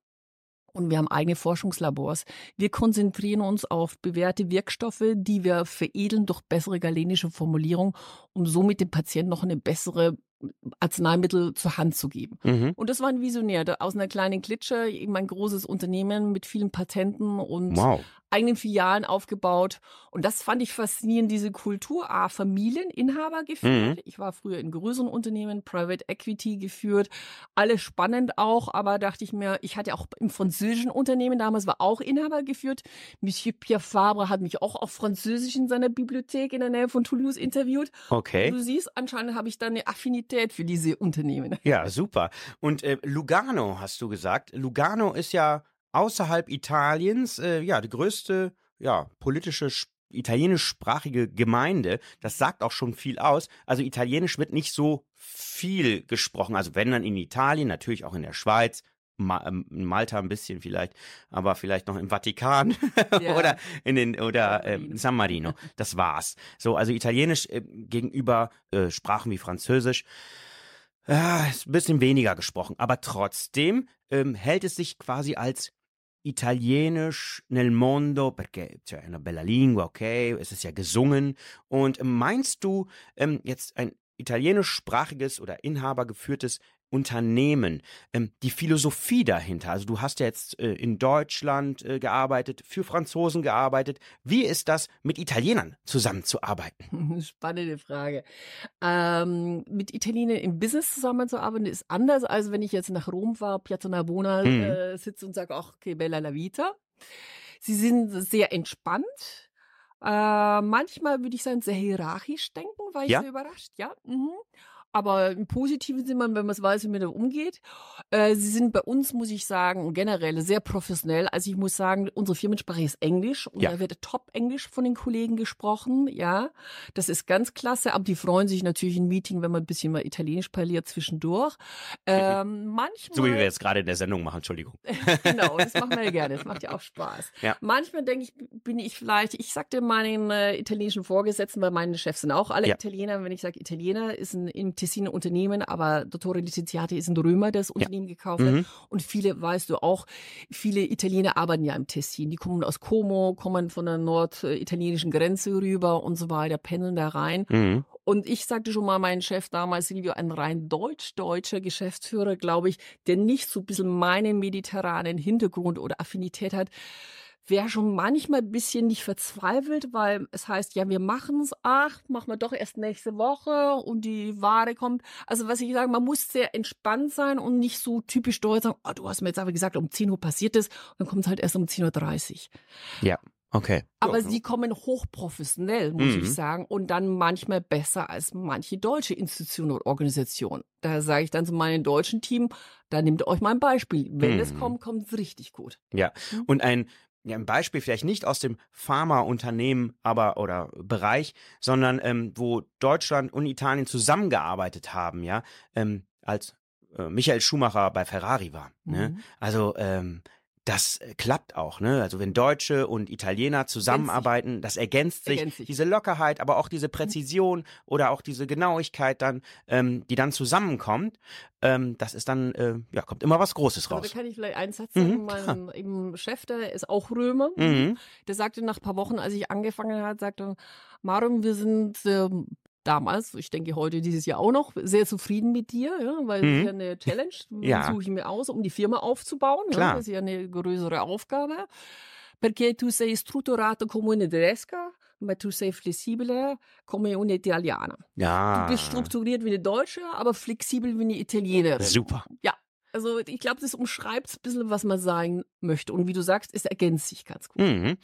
[0.74, 2.24] Und wir haben eigene Forschungslabors.
[2.56, 7.96] Wir konzentrieren uns auf bewährte Wirkstoffe, die wir veredeln durch bessere galenische Formulierung,
[8.32, 10.16] um somit dem Patienten noch eine bessere
[10.80, 12.38] Arzneimittel zur Hand zu geben.
[12.42, 12.72] Mhm.
[12.76, 16.70] Und das war ein Visionär, aus einer kleinen Klitsche, eben ein großes Unternehmen mit vielen
[16.70, 18.00] Patenten und Wow.
[18.34, 19.80] Eigenen Filialen aufgebaut.
[20.10, 22.10] Und das fand ich faszinierend, diese Kultur.
[22.10, 23.96] A, Familieninhaber geführt.
[23.96, 24.02] Mhm.
[24.04, 27.08] Ich war früher in größeren Unternehmen, Private Equity geführt.
[27.54, 31.80] Alles spannend auch, aber dachte ich mir, ich hatte auch im französischen Unternehmen, damals war
[31.80, 32.82] auch Inhaber geführt.
[33.20, 37.04] Monsieur Pierre Fabre hat mich auch auf Französisch in seiner Bibliothek in der Nähe von
[37.04, 37.90] Toulouse interviewt.
[38.10, 38.50] Okay.
[38.50, 41.56] Du siehst, anscheinend habe ich da eine Affinität für diese Unternehmen.
[41.62, 42.30] Ja, super.
[42.60, 44.52] Und äh, Lugano hast du gesagt.
[44.54, 45.62] Lugano ist ja
[45.94, 51.98] außerhalb Italiens äh, ja die größte ja politische sch- italienischsprachige Gemeinde.
[52.20, 53.48] Das sagt auch schon viel aus.
[53.66, 56.54] Also Italienisch wird nicht so viel gesprochen.
[56.56, 58.82] Also wenn dann in Italien, natürlich auch in der Schweiz.
[59.16, 60.92] Ma ähm, in Malta ein bisschen vielleicht,
[61.30, 62.74] aber vielleicht noch im Vatikan
[63.22, 63.36] Ja.
[63.36, 64.96] oder in den oder San äh, Marino.
[64.96, 65.52] San Marino.
[65.76, 66.34] Das war's.
[66.58, 70.02] So, also Italienisch äh, gegenüber äh, Sprachen wie Französisch
[71.06, 75.70] Ah, ist ein bisschen weniger gesprochen, aber trotzdem ähm, hält es sich quasi als
[76.24, 81.36] italienisch nel mondo, perché cioè, è una bella lingua, okay, es ist ja gesungen.
[81.68, 86.60] Und meinst du ähm, jetzt ein italienischsprachiges oder inhabergeführtes
[86.94, 89.72] Unternehmen, ähm, die Philosophie dahinter?
[89.72, 93.98] Also du hast ja jetzt äh, in Deutschland äh, gearbeitet, für Franzosen gearbeitet.
[94.22, 97.20] Wie ist das, mit Italienern zusammenzuarbeiten?
[97.22, 98.22] Spannende Frage.
[98.80, 103.58] Ähm, mit Italienern im Business zusammenzuarbeiten ist anders, als wenn ich jetzt nach Rom war,
[103.58, 104.62] Piazza Navona Mhm.
[104.62, 106.72] äh, sitze und sage, ach, okay, bella la vita.
[107.60, 109.04] Sie sind sehr entspannt.
[110.02, 113.20] Äh, manchmal würde ich sagen, sehr hierarchisch denken, war ich Ja?
[113.20, 113.90] sehr überrascht, ja.
[114.04, 114.30] Mhm.
[114.94, 117.60] Aber im positiven Sinne, wenn man es weiß, wie man da umgeht.
[118.10, 121.28] Äh, sie sind bei uns, muss ich sagen, generell sehr professionell.
[121.28, 123.72] Also ich muss sagen, unsere Firmensprache ist Englisch und Ja.
[123.72, 126.50] da wird Top-Englisch von den Kollegen gesprochen, ja.
[126.94, 129.92] Das ist ganz klasse, aber die freuen sich natürlich im Meeting, wenn man ein bisschen
[129.92, 131.56] mal Italienisch parliert zwischendurch.
[132.06, 133.16] Ähm, manchmal.
[133.16, 134.74] So wie wir jetzt gerade in der Sendung machen, Entschuldigung.
[135.24, 136.36] genau, das machen wir ja gerne.
[136.36, 137.32] Das macht ja auch Spaß.
[137.42, 137.56] Ja.
[137.60, 142.20] Manchmal denke ich, bin ich vielleicht, ich sagte meinen äh, italienischen Vorgesetzten, weil meine Chefs
[142.20, 142.74] sind auch alle Ja.
[142.74, 143.22] Italiener.
[143.24, 147.16] Wenn ich sage Italiener, ist ein, im Tessin ein Unternehmen, aber Dottore Licenziati ist ein
[147.16, 148.52] Römer, der das Unternehmen gekauft hat.
[148.52, 148.64] Mhm.
[148.90, 150.06] Und viele, weißt du auch,
[150.50, 152.30] viele Italiener arbeiten ja im Tessin.
[152.30, 157.08] Die kommen aus Como, kommen von der norditalienischen Grenze rüber und so weiter, pendeln da
[157.08, 157.46] rein.
[157.48, 157.84] Mhm.
[158.04, 162.76] Und ich sagte schon mal, mein Chef damals, Silvio, ein rein deutsch-deutscher Geschäftsführer, glaube ich,
[163.06, 166.68] der nicht so ein bisschen meinen mediterranen Hintergrund oder Affinität hat,
[167.46, 172.00] wäre schon manchmal ein bisschen nicht verzweifelt, weil es heißt, ja, wir machen es, ach,
[172.08, 175.02] machen wir doch erst nächste Woche und die Ware kommt.
[175.26, 178.78] Also was ich sage, man muss sehr entspannt sein und nicht so typisch deutsch sagen,
[178.84, 181.22] oh, du hast mir jetzt aber gesagt, um 10 Uhr passiert es und dann kommt
[181.24, 182.48] es halt erst um 10.30
[183.04, 183.18] Uhr.
[183.50, 183.84] Okay.
[184.00, 184.28] Aber Ja.
[184.28, 186.22] sie kommen hochprofessionell, muss Mhm.
[186.22, 190.64] ich sagen, und dann manchmal besser als manche deutsche Institutionen oder Organisationen.
[190.80, 192.48] Da sage ich dann zu meinem deutschen Team,
[192.90, 194.08] da nehmt euch mal ein Beispiel.
[194.12, 194.58] Wenn es Mhm.
[194.58, 195.78] kommt, kommt es richtig gut.
[195.92, 196.42] Ja, Mhm.
[196.46, 196.88] und ein
[197.24, 203.32] ja, ein Beispiel vielleicht nicht aus dem Pharmaunternehmen, aber oder Bereich, sondern ähm, wo Deutschland
[203.32, 205.42] und Italien zusammengearbeitet haben, ja,
[205.74, 206.54] ähm, als
[206.96, 208.72] äh, Michael Schumacher bei Ferrari war.
[208.84, 209.10] Ne?
[209.10, 209.18] Mhm.
[209.40, 210.22] Also ähm,
[210.64, 212.00] das äh, klappt auch, ne?
[212.02, 215.66] Also wenn Deutsche und Italiener zusammenarbeiten, das ergänzt sich, Ergänzt sich.
[215.66, 221.18] diese Lockerheit, aber auch diese Präzision oder auch diese Genauigkeit dann, ähm, die dann zusammenkommt,
[221.60, 224.12] ähm, das ist dann, äh, ja, kommt immer was Großes Aber da raus.
[224.14, 225.66] kann ich vielleicht einen Satz Mhm, sagen.
[225.66, 227.50] mein eben Chef, der ist auch Römer.
[227.56, 227.98] Mhm.
[228.26, 230.56] Der sagte nach ein paar Wochen, als ich angefangen habe, sagte,
[231.02, 232.46] Marum, wir sind ähm,
[232.84, 236.46] damals, ich denke heute dieses Jahr auch noch, sehr zufrieden mit dir, ja, weil Mhm.
[236.46, 237.86] das ist ja eine Challenge, Ja.
[237.90, 239.64] suche ich mir aus, um die Firma aufzubauen.
[239.72, 241.66] Ja, das ist ja eine größere Aufgabe.
[242.40, 247.96] Perché tu sei strutturato come una tedesca, ma tu sei flessibile come una italiana.
[248.16, 248.66] Ja.
[248.66, 251.86] Du bist strukturiert wie eine Deutsche, aber flexibel wie eine Italienerin.
[251.86, 252.24] Super.
[252.42, 252.52] Ja,
[252.92, 255.92] also ich glaube, das umschreibt ein bisschen, was man sagen möchte.
[255.94, 257.62] Und wie du sagst, es ergänzt sich ganz gut.
[257.62, 257.96] Mhm.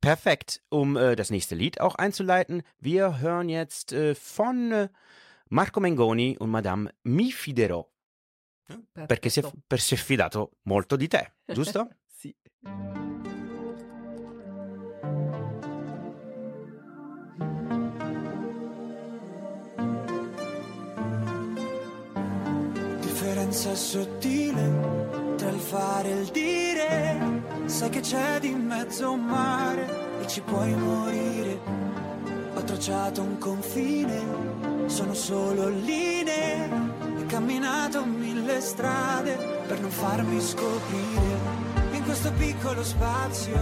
[0.00, 2.62] Perfekt, um äh, das nächste Lied auch einzuleiten.
[2.78, 4.88] Wir hören jetzt äh, von äh,
[5.48, 7.84] Marco Mengoni und Madame Mi Fiderò,
[8.92, 11.88] perché si è, per- si è fidato molto di te, giusto?
[12.18, 12.34] Sì.
[23.00, 26.47] Differenza sottile tra il fare e il dire.
[27.78, 29.86] Sai che c'è di mezzo un mare
[30.20, 31.60] e ci puoi morire.
[32.54, 34.20] Ho tracciato un confine,
[34.86, 36.68] sono solo linee.
[37.20, 41.38] E camminato mille strade per non farmi scoprire.
[41.92, 43.56] In questo piccolo spazio,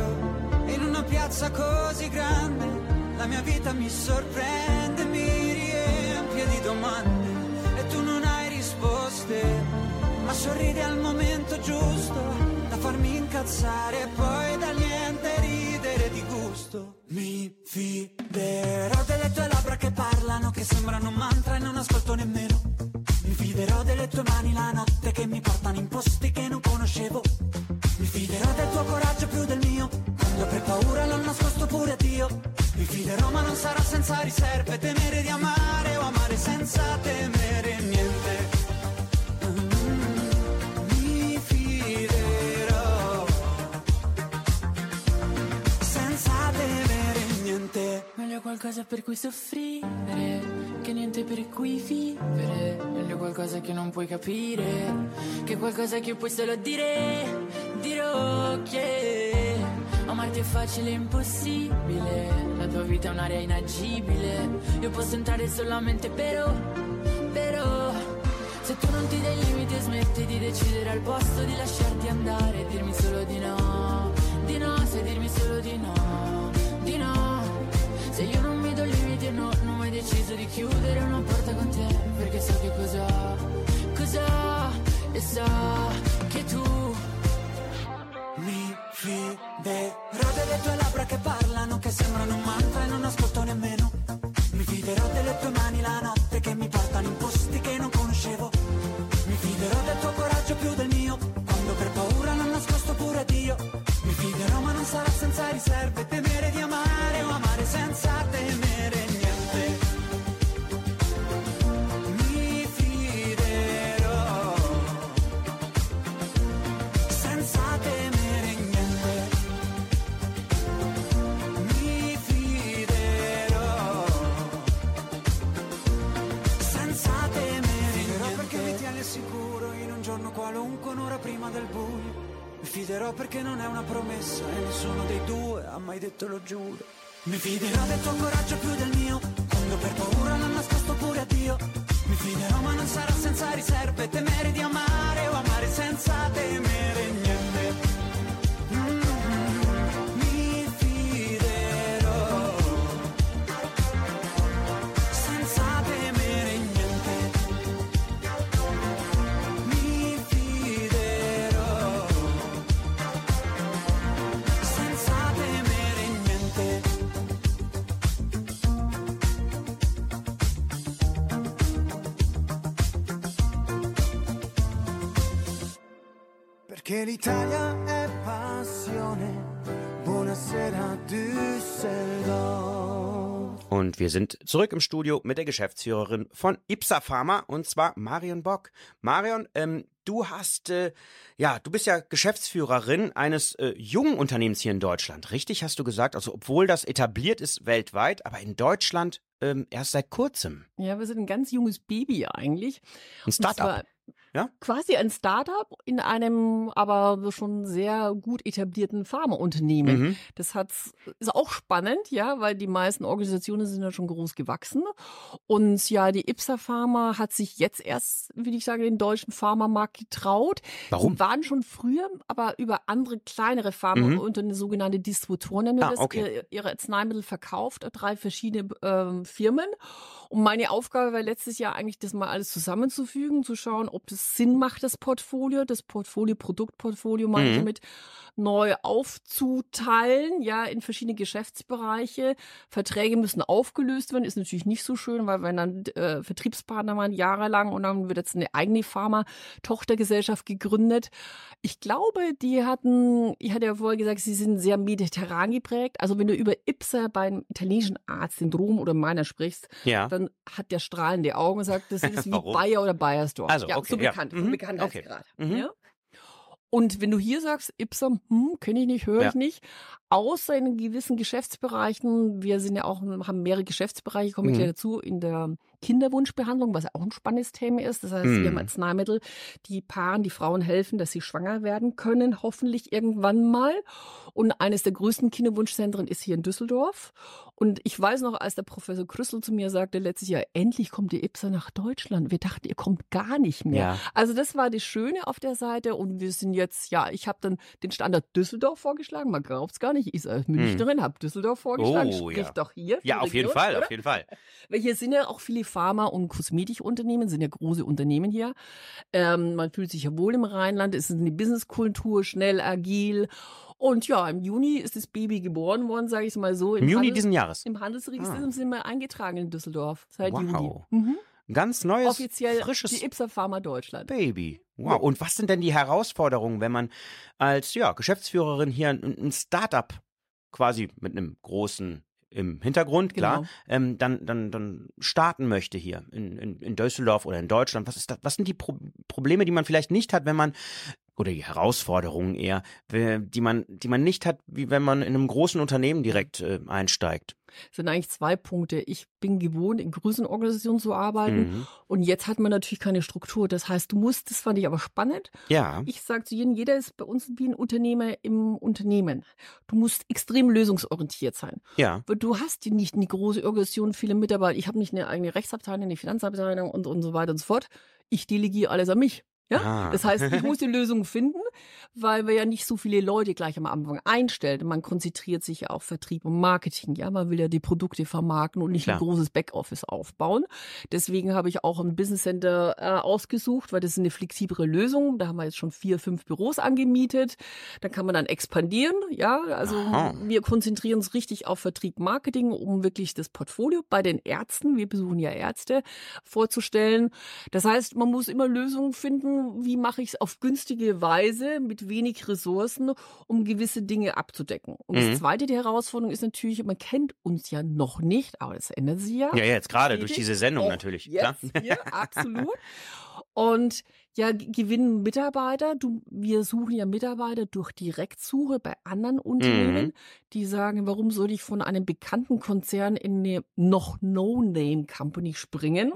[0.64, 2.66] in una piazza così grande,
[3.18, 4.85] la mia vita mi sorprende,
[13.46, 17.02] incazzare e poi da niente ridere di gusto.
[17.10, 22.60] Mi fiderò delle tue labbra che parlano, che sembrano un mantra e non ascolto nemmeno.
[23.22, 27.22] Mi fiderò delle tue mani la notte che mi portano in posti che non conoscevo.
[27.98, 31.96] Mi fiderò del tuo coraggio più del mio, quando avrei paura l'ho nascosto pure a
[31.96, 32.40] Dio.
[32.74, 37.35] Mi fiderò ma non sarà senza riserve, temere di amare o amare senza temere
[48.36, 50.42] Meglio qualcosa per cui soffrire,
[50.82, 52.76] che niente per cui vivere.
[52.92, 55.08] Meglio qualcosa che non puoi capire,
[55.44, 57.24] che qualcosa che puoi solo dire.
[57.80, 59.56] Dirò che
[60.04, 62.28] amarti è facile e impossibile.
[62.58, 64.50] La tua vita è un'area inagibile.
[64.80, 66.52] Io posso entrare solamente però,
[67.32, 67.90] però.
[68.60, 71.95] Se tu non ti dai limiti e smetti di decidere al posto di lasciarti
[80.56, 83.06] chiudere una porta con te Perché so che cosa,
[83.94, 84.72] cosa
[85.12, 85.44] E so
[86.28, 86.62] che tu
[88.36, 93.75] Mi fiderò delle tue labbra che parlano, che sembrano un mantra e non ascolto nemmeno.
[131.46, 132.24] Prima del buio.
[132.60, 136.42] Mi fiderò perché non è una promessa e nessuno dei due ha mai detto lo
[136.42, 136.84] giuro.
[137.24, 141.24] Mi fiderò del tuo coraggio più del mio, quando per paura l'ho nascosto pure a
[141.24, 141.56] Dio.
[142.06, 144.75] Mi fiderò ma non sarà senza riserve, temere di amare
[176.86, 179.26] Perché l'Italia è passione.
[180.04, 182.06] Buonasera Düsseldorf.
[183.70, 188.44] Und wir sind zurück im Studio mit der Geschäftsführerin von Ipsa Pharma und zwar Marion
[188.44, 188.70] Bock.
[189.00, 190.92] Marion, ähm, du hast, äh,
[191.36, 195.64] ja, du bist ja Geschäftsführerin eines äh, jungen Unternehmens hier in Deutschland, richtig?
[195.64, 196.14] Hast du gesagt?
[196.14, 200.66] Also obwohl das etabliert ist weltweit, aber in Deutschland ähm, erst seit kurzem.
[200.76, 202.80] Ja, wir sind ein ganz junges Baby eigentlich.
[203.24, 203.84] Ein Startup.
[204.36, 204.50] Ja?
[204.60, 209.98] Quasi ein Startup in einem aber schon sehr gut etablierten Pharmaunternehmen.
[210.00, 210.16] Mhm.
[210.34, 210.70] Das hat,
[211.18, 214.82] ist auch spannend, ja, weil die meisten Organisationen sind ja schon groß gewachsen.
[215.46, 219.96] Und ja, die Ipsa Pharma hat sich jetzt erst, würde ich sagen, den deutschen Pharmamarkt
[219.98, 220.60] getraut.
[220.90, 221.14] Warum?
[221.14, 224.18] Sie waren schon früher, aber über andere kleinere Pharma Mhm.
[224.18, 226.34] und eine sogenannte Distributoren nennen wir Ah, das, okay.
[226.36, 229.66] ihr- ihre Arzneimittel verkauft, drei verschiedene ähm, Firmen.
[230.28, 234.25] Und meine Aufgabe war letztes Jahr eigentlich, das mal alles zusammenzufügen, zu schauen, ob das
[234.34, 237.56] Sinn macht, das Portfolio, das Portfolio, Produktportfolio meine Mhm.
[237.56, 237.80] damit,
[238.38, 242.36] neu aufzuteilen, ja, in verschiedene Geschäftsbereiche.
[242.68, 247.12] Verträge müssen aufgelöst werden, ist natürlich nicht so schön, weil wenn dann äh, Vertriebspartner waren
[247.12, 251.08] jahrelang und dann wird jetzt eine eigene Pharma-Tochtergesellschaft gegründet.
[251.62, 255.96] Ich glaube, die hatten, ich hatte ja vorher gesagt, sie sind sehr mediterran geprägt.
[256.00, 260.08] Also wenn du über Ipsa beim italienischen Arzt in Rom oder meiner sprichst, Ja.
[260.08, 262.30] dann hat der strahlende Augen und sagt, das ist wie?
[262.30, 263.50] Bayer oder Bayersdorf.
[263.50, 264.12] Also, ja, okay, so ja.
[264.16, 265.24] Bekannt, Mhm, Bekanntheitsgrad.
[265.38, 265.56] Mhm.
[265.56, 265.70] Ja?
[266.70, 269.28] Und wenn du hier sagst, Ipsam, hm, kenne ich nicht, höre Ja.
[269.28, 269.64] ich nicht,
[270.10, 274.58] außer in gewissen Geschäftsbereichen, wir sind ja auch, haben mehrere Geschäftsbereiche, komme ich Mhm.
[274.58, 278.04] gleich dazu, in der Kinderwunschbehandlung, was auch ein spannendes Thema ist.
[278.04, 278.58] Das heißt, wir haben Mhm.
[278.58, 279.20] Arzneimittel,
[279.66, 283.74] die Paaren, die Frauen helfen, dass sie schwanger werden können, hoffentlich irgendwann mal.
[284.32, 287.12] Und eines der größten Kinderwunschzentren ist hier in Düsseldorf.
[287.58, 291.12] Und ich weiß noch, als der Professor Krüssel zu mir sagte letztes Jahr, endlich kommt
[291.12, 292.30] die IPSA nach Deutschland.
[292.30, 293.80] Wir dachten, ihr kommt gar nicht mehr.
[293.80, 293.98] Ja.
[294.12, 297.38] Also das war das Schöne auf der Seite und wir sind jetzt, ja, ich habe
[297.40, 301.60] dann den Standard Düsseldorf vorgeschlagen, man glaubt es gar nicht, ich als Münchnerin habe Düsseldorf
[301.60, 302.10] vorgeschlagen.
[302.12, 302.52] Oh, sprich ja.
[302.52, 302.98] doch hier.
[303.02, 303.84] Ja, auf jeden Region, Fall, oder?
[303.84, 304.26] auf jeden Fall.
[304.68, 308.54] Weil hier sind ja auch viele Pharma- und Kosmetikunternehmen, sind ja große Unternehmen hier.
[309.12, 313.28] Ähm, man fühlt sich ja wohl im Rheinland, es ist eine Businesskultur, schnell, agil.
[313.78, 316.76] Und ja, im Juni ist das Baby geboren worden, sage ich es mal so.
[316.76, 317.66] Im Juni Handel- diesen Jahres.
[317.66, 318.50] Im Handelsregister Ah.
[318.50, 320.52] sind wir eingetragen in Düsseldorf seit Juni.
[320.54, 320.84] Wow.
[320.90, 321.16] Mhm.
[321.48, 324.06] Ein ganz neues, Offiziell frisches die Ipsa Pharma Deutschland.
[324.08, 324.60] Baby.
[324.78, 325.00] Wow.
[325.00, 326.90] Und was sind denn die Herausforderungen, wenn man
[327.38, 329.92] als ja, Geschäftsführerin hier ein, ein Startup
[330.52, 333.48] quasi mit einem großen im Hintergrund, klar, Genau.
[333.68, 337.86] ähm, dann, dann, dann starten möchte hier in, in, in Düsseldorf oder in Deutschland?
[337.86, 338.76] Was ist das, was sind die Pro
[339.08, 340.52] Probleme, die man vielleicht nicht hat, wenn man
[341.16, 345.26] oder die Herausforderungen eher, die man, die man nicht hat, wie wenn man in einem
[345.26, 347.35] großen Unternehmen direkt äh, einsteigt?
[347.68, 348.80] Das sind eigentlich zwei Punkte.
[348.80, 351.38] Ich bin gewohnt, in Größenorganisationen zu arbeiten.
[351.38, 351.66] Mhm.
[351.86, 353.48] Und jetzt hat man natürlich keine Struktur.
[353.48, 355.30] Das heißt, du musst, das fand ich aber spannend.
[355.48, 355.82] Ja.
[355.86, 359.24] Ich sage zu jedem, jeder ist bei uns wie ein Unternehmer im Unternehmen.
[359.66, 361.60] Du musst extrem lösungsorientiert sein.
[361.76, 362.02] Ja.
[362.06, 364.58] Weil Du hast nicht eine große Organisation, viele Mitarbeiter.
[364.58, 367.68] Ich habe nicht eine eigene Rechtsabteilung, eine Finanzabteilung und, und so weiter und so fort.
[368.08, 369.24] Ich delegiere alles an mich.
[369.48, 369.60] Ja?
[369.60, 369.90] Ah.
[369.90, 371.38] Das heißt, ich muss die Lösung finden,
[371.94, 374.66] weil wir ja nicht so viele Leute gleich am Anfang einstellen.
[374.66, 376.94] Man konzentriert sich ja auf Vertrieb und Marketing.
[376.94, 378.96] Ja, man will ja die Produkte vermarkten und nicht Klar.
[378.96, 380.44] ein großes Backoffice aufbauen.
[380.92, 385.18] Deswegen habe ich auch ein Business Center äh, ausgesucht, weil das ist eine flexiblere Lösung.
[385.18, 387.36] Da haben wir jetzt schon vier, fünf Büros angemietet.
[387.80, 388.96] Da kann man dann expandieren.
[389.10, 390.14] Ja, also Aha.
[390.22, 394.88] wir konzentrieren uns richtig auf Vertrieb, Marketing, um wirklich das Portfolio bei den Ärzten, wir
[394.88, 395.82] besuchen ja Ärzte,
[396.24, 397.10] vorzustellen.
[397.50, 401.88] Das heißt, man muss immer Lösungen finden, wie mache ich es auf günstige Weise mit
[401.88, 402.92] wenig Ressourcen,
[403.26, 404.76] um gewisse Dinge abzudecken.
[404.86, 405.10] Und Mhm.
[405.10, 409.00] das zweite, die Herausforderung ist natürlich, man kennt uns ja noch nicht, aber das ändert
[409.00, 409.34] sich ja.
[409.34, 411.06] Ja, jetzt gerade durch diese Sendung Auch natürlich.
[411.06, 411.62] Jetzt, Klar.
[411.62, 412.54] hier, absolut.
[413.34, 413.82] Und
[414.16, 415.74] ja, gewinnen Mitarbeiter.
[415.74, 419.92] Du, wir suchen ja Mitarbeiter durch Direktsuche bei anderen Unternehmen, Mhm.
[420.32, 425.92] die sagen, warum soll ich von einem bekannten Konzern in eine noch No-Name-Company springen?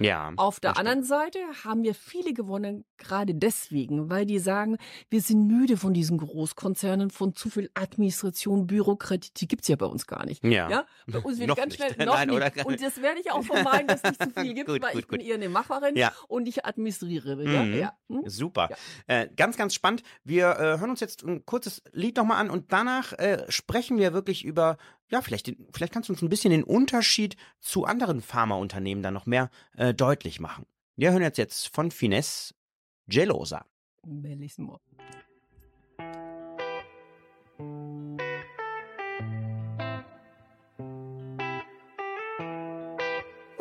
[0.00, 0.32] Ja.
[0.36, 4.78] Auf der anderen Seite haben wir viele gewonnen, gerade deswegen, weil die sagen,
[5.10, 9.86] wir sind müde von diesen Großkonzernen, von zu viel Administration, Bürokratie, die gibt's ja bei
[9.86, 10.42] uns gar nicht.
[10.44, 10.68] Ja.
[10.70, 11.92] Ja, bei uns wird ganz nicht.
[11.94, 12.64] schnell noch Nein, nicht.
[12.64, 15.00] Und das werde ich auch vermeiden, dass es nicht zu viel gibt, Gut, weil gut,
[15.02, 15.28] ich bin gut.
[15.28, 16.12] eher eine Macherin Ja.
[16.28, 17.36] und ich administriere.
[17.36, 17.74] Mhm.
[17.74, 17.92] Ja.
[18.08, 18.22] Hm?
[18.26, 18.70] Super.
[19.06, 20.02] Äh, ganz, ganz spannend.
[20.24, 24.12] Wir äh, hören uns jetzt ein kurzes Lied nochmal an und danach äh, sprechen wir
[24.12, 24.76] wirklich über,
[25.10, 29.26] ja, vielleicht, vielleicht kannst du uns ein bisschen den Unterschied zu anderen Pharmaunternehmen dann noch
[29.26, 30.66] mehr äh, deutlich machen.
[30.96, 32.54] Wir hören jetzt, jetzt von Finesse
[33.08, 33.64] Gelosa.
[34.04, 34.80] Bellissimo.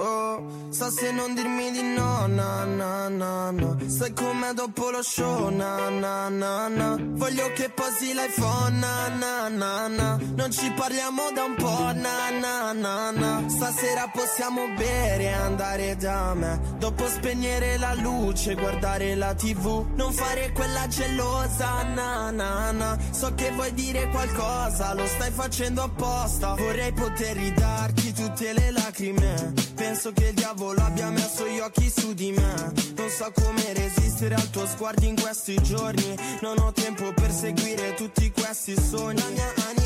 [0.02, 3.78] Oh, dirlo se non dirmi di no, na na na na.
[3.88, 6.98] Sai com'è dopo lo show, na na na na.
[7.00, 10.20] Voglio che posi l'iPhone, na na na na.
[10.36, 13.44] Non ci parliamo da un po', na na na na.
[13.48, 16.60] Stasera possiamo bere e andare da me.
[16.78, 19.86] Dopo spegnere la luce, guardare la tv.
[19.96, 22.98] Non fare quella gelosa, na na na.
[23.12, 26.56] So che vuoi dire qualcosa, lo stai facendo apposta.
[26.56, 29.54] Vorrei poter ridarti tutte le lacrime.
[29.76, 32.74] Penso che il diavolo abbia messo gli occhi su di me.
[32.98, 36.18] Non so come resistere al tuo sguardo in questi giorni.
[36.42, 39.22] Non ho tempo per seguire tutti questi sogni.
[39.22, 39.79] La mia anima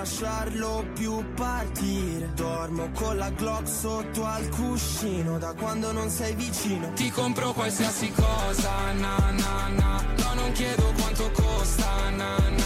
[0.00, 2.30] lasciarlo più partire.
[2.34, 6.92] Dormo con la Glock sotto al cuscino, da quando non sei vicino.
[6.94, 10.04] Ti compro qualsiasi cosa, na na na.
[10.16, 12.59] No, non chiedo quanto costa, na na.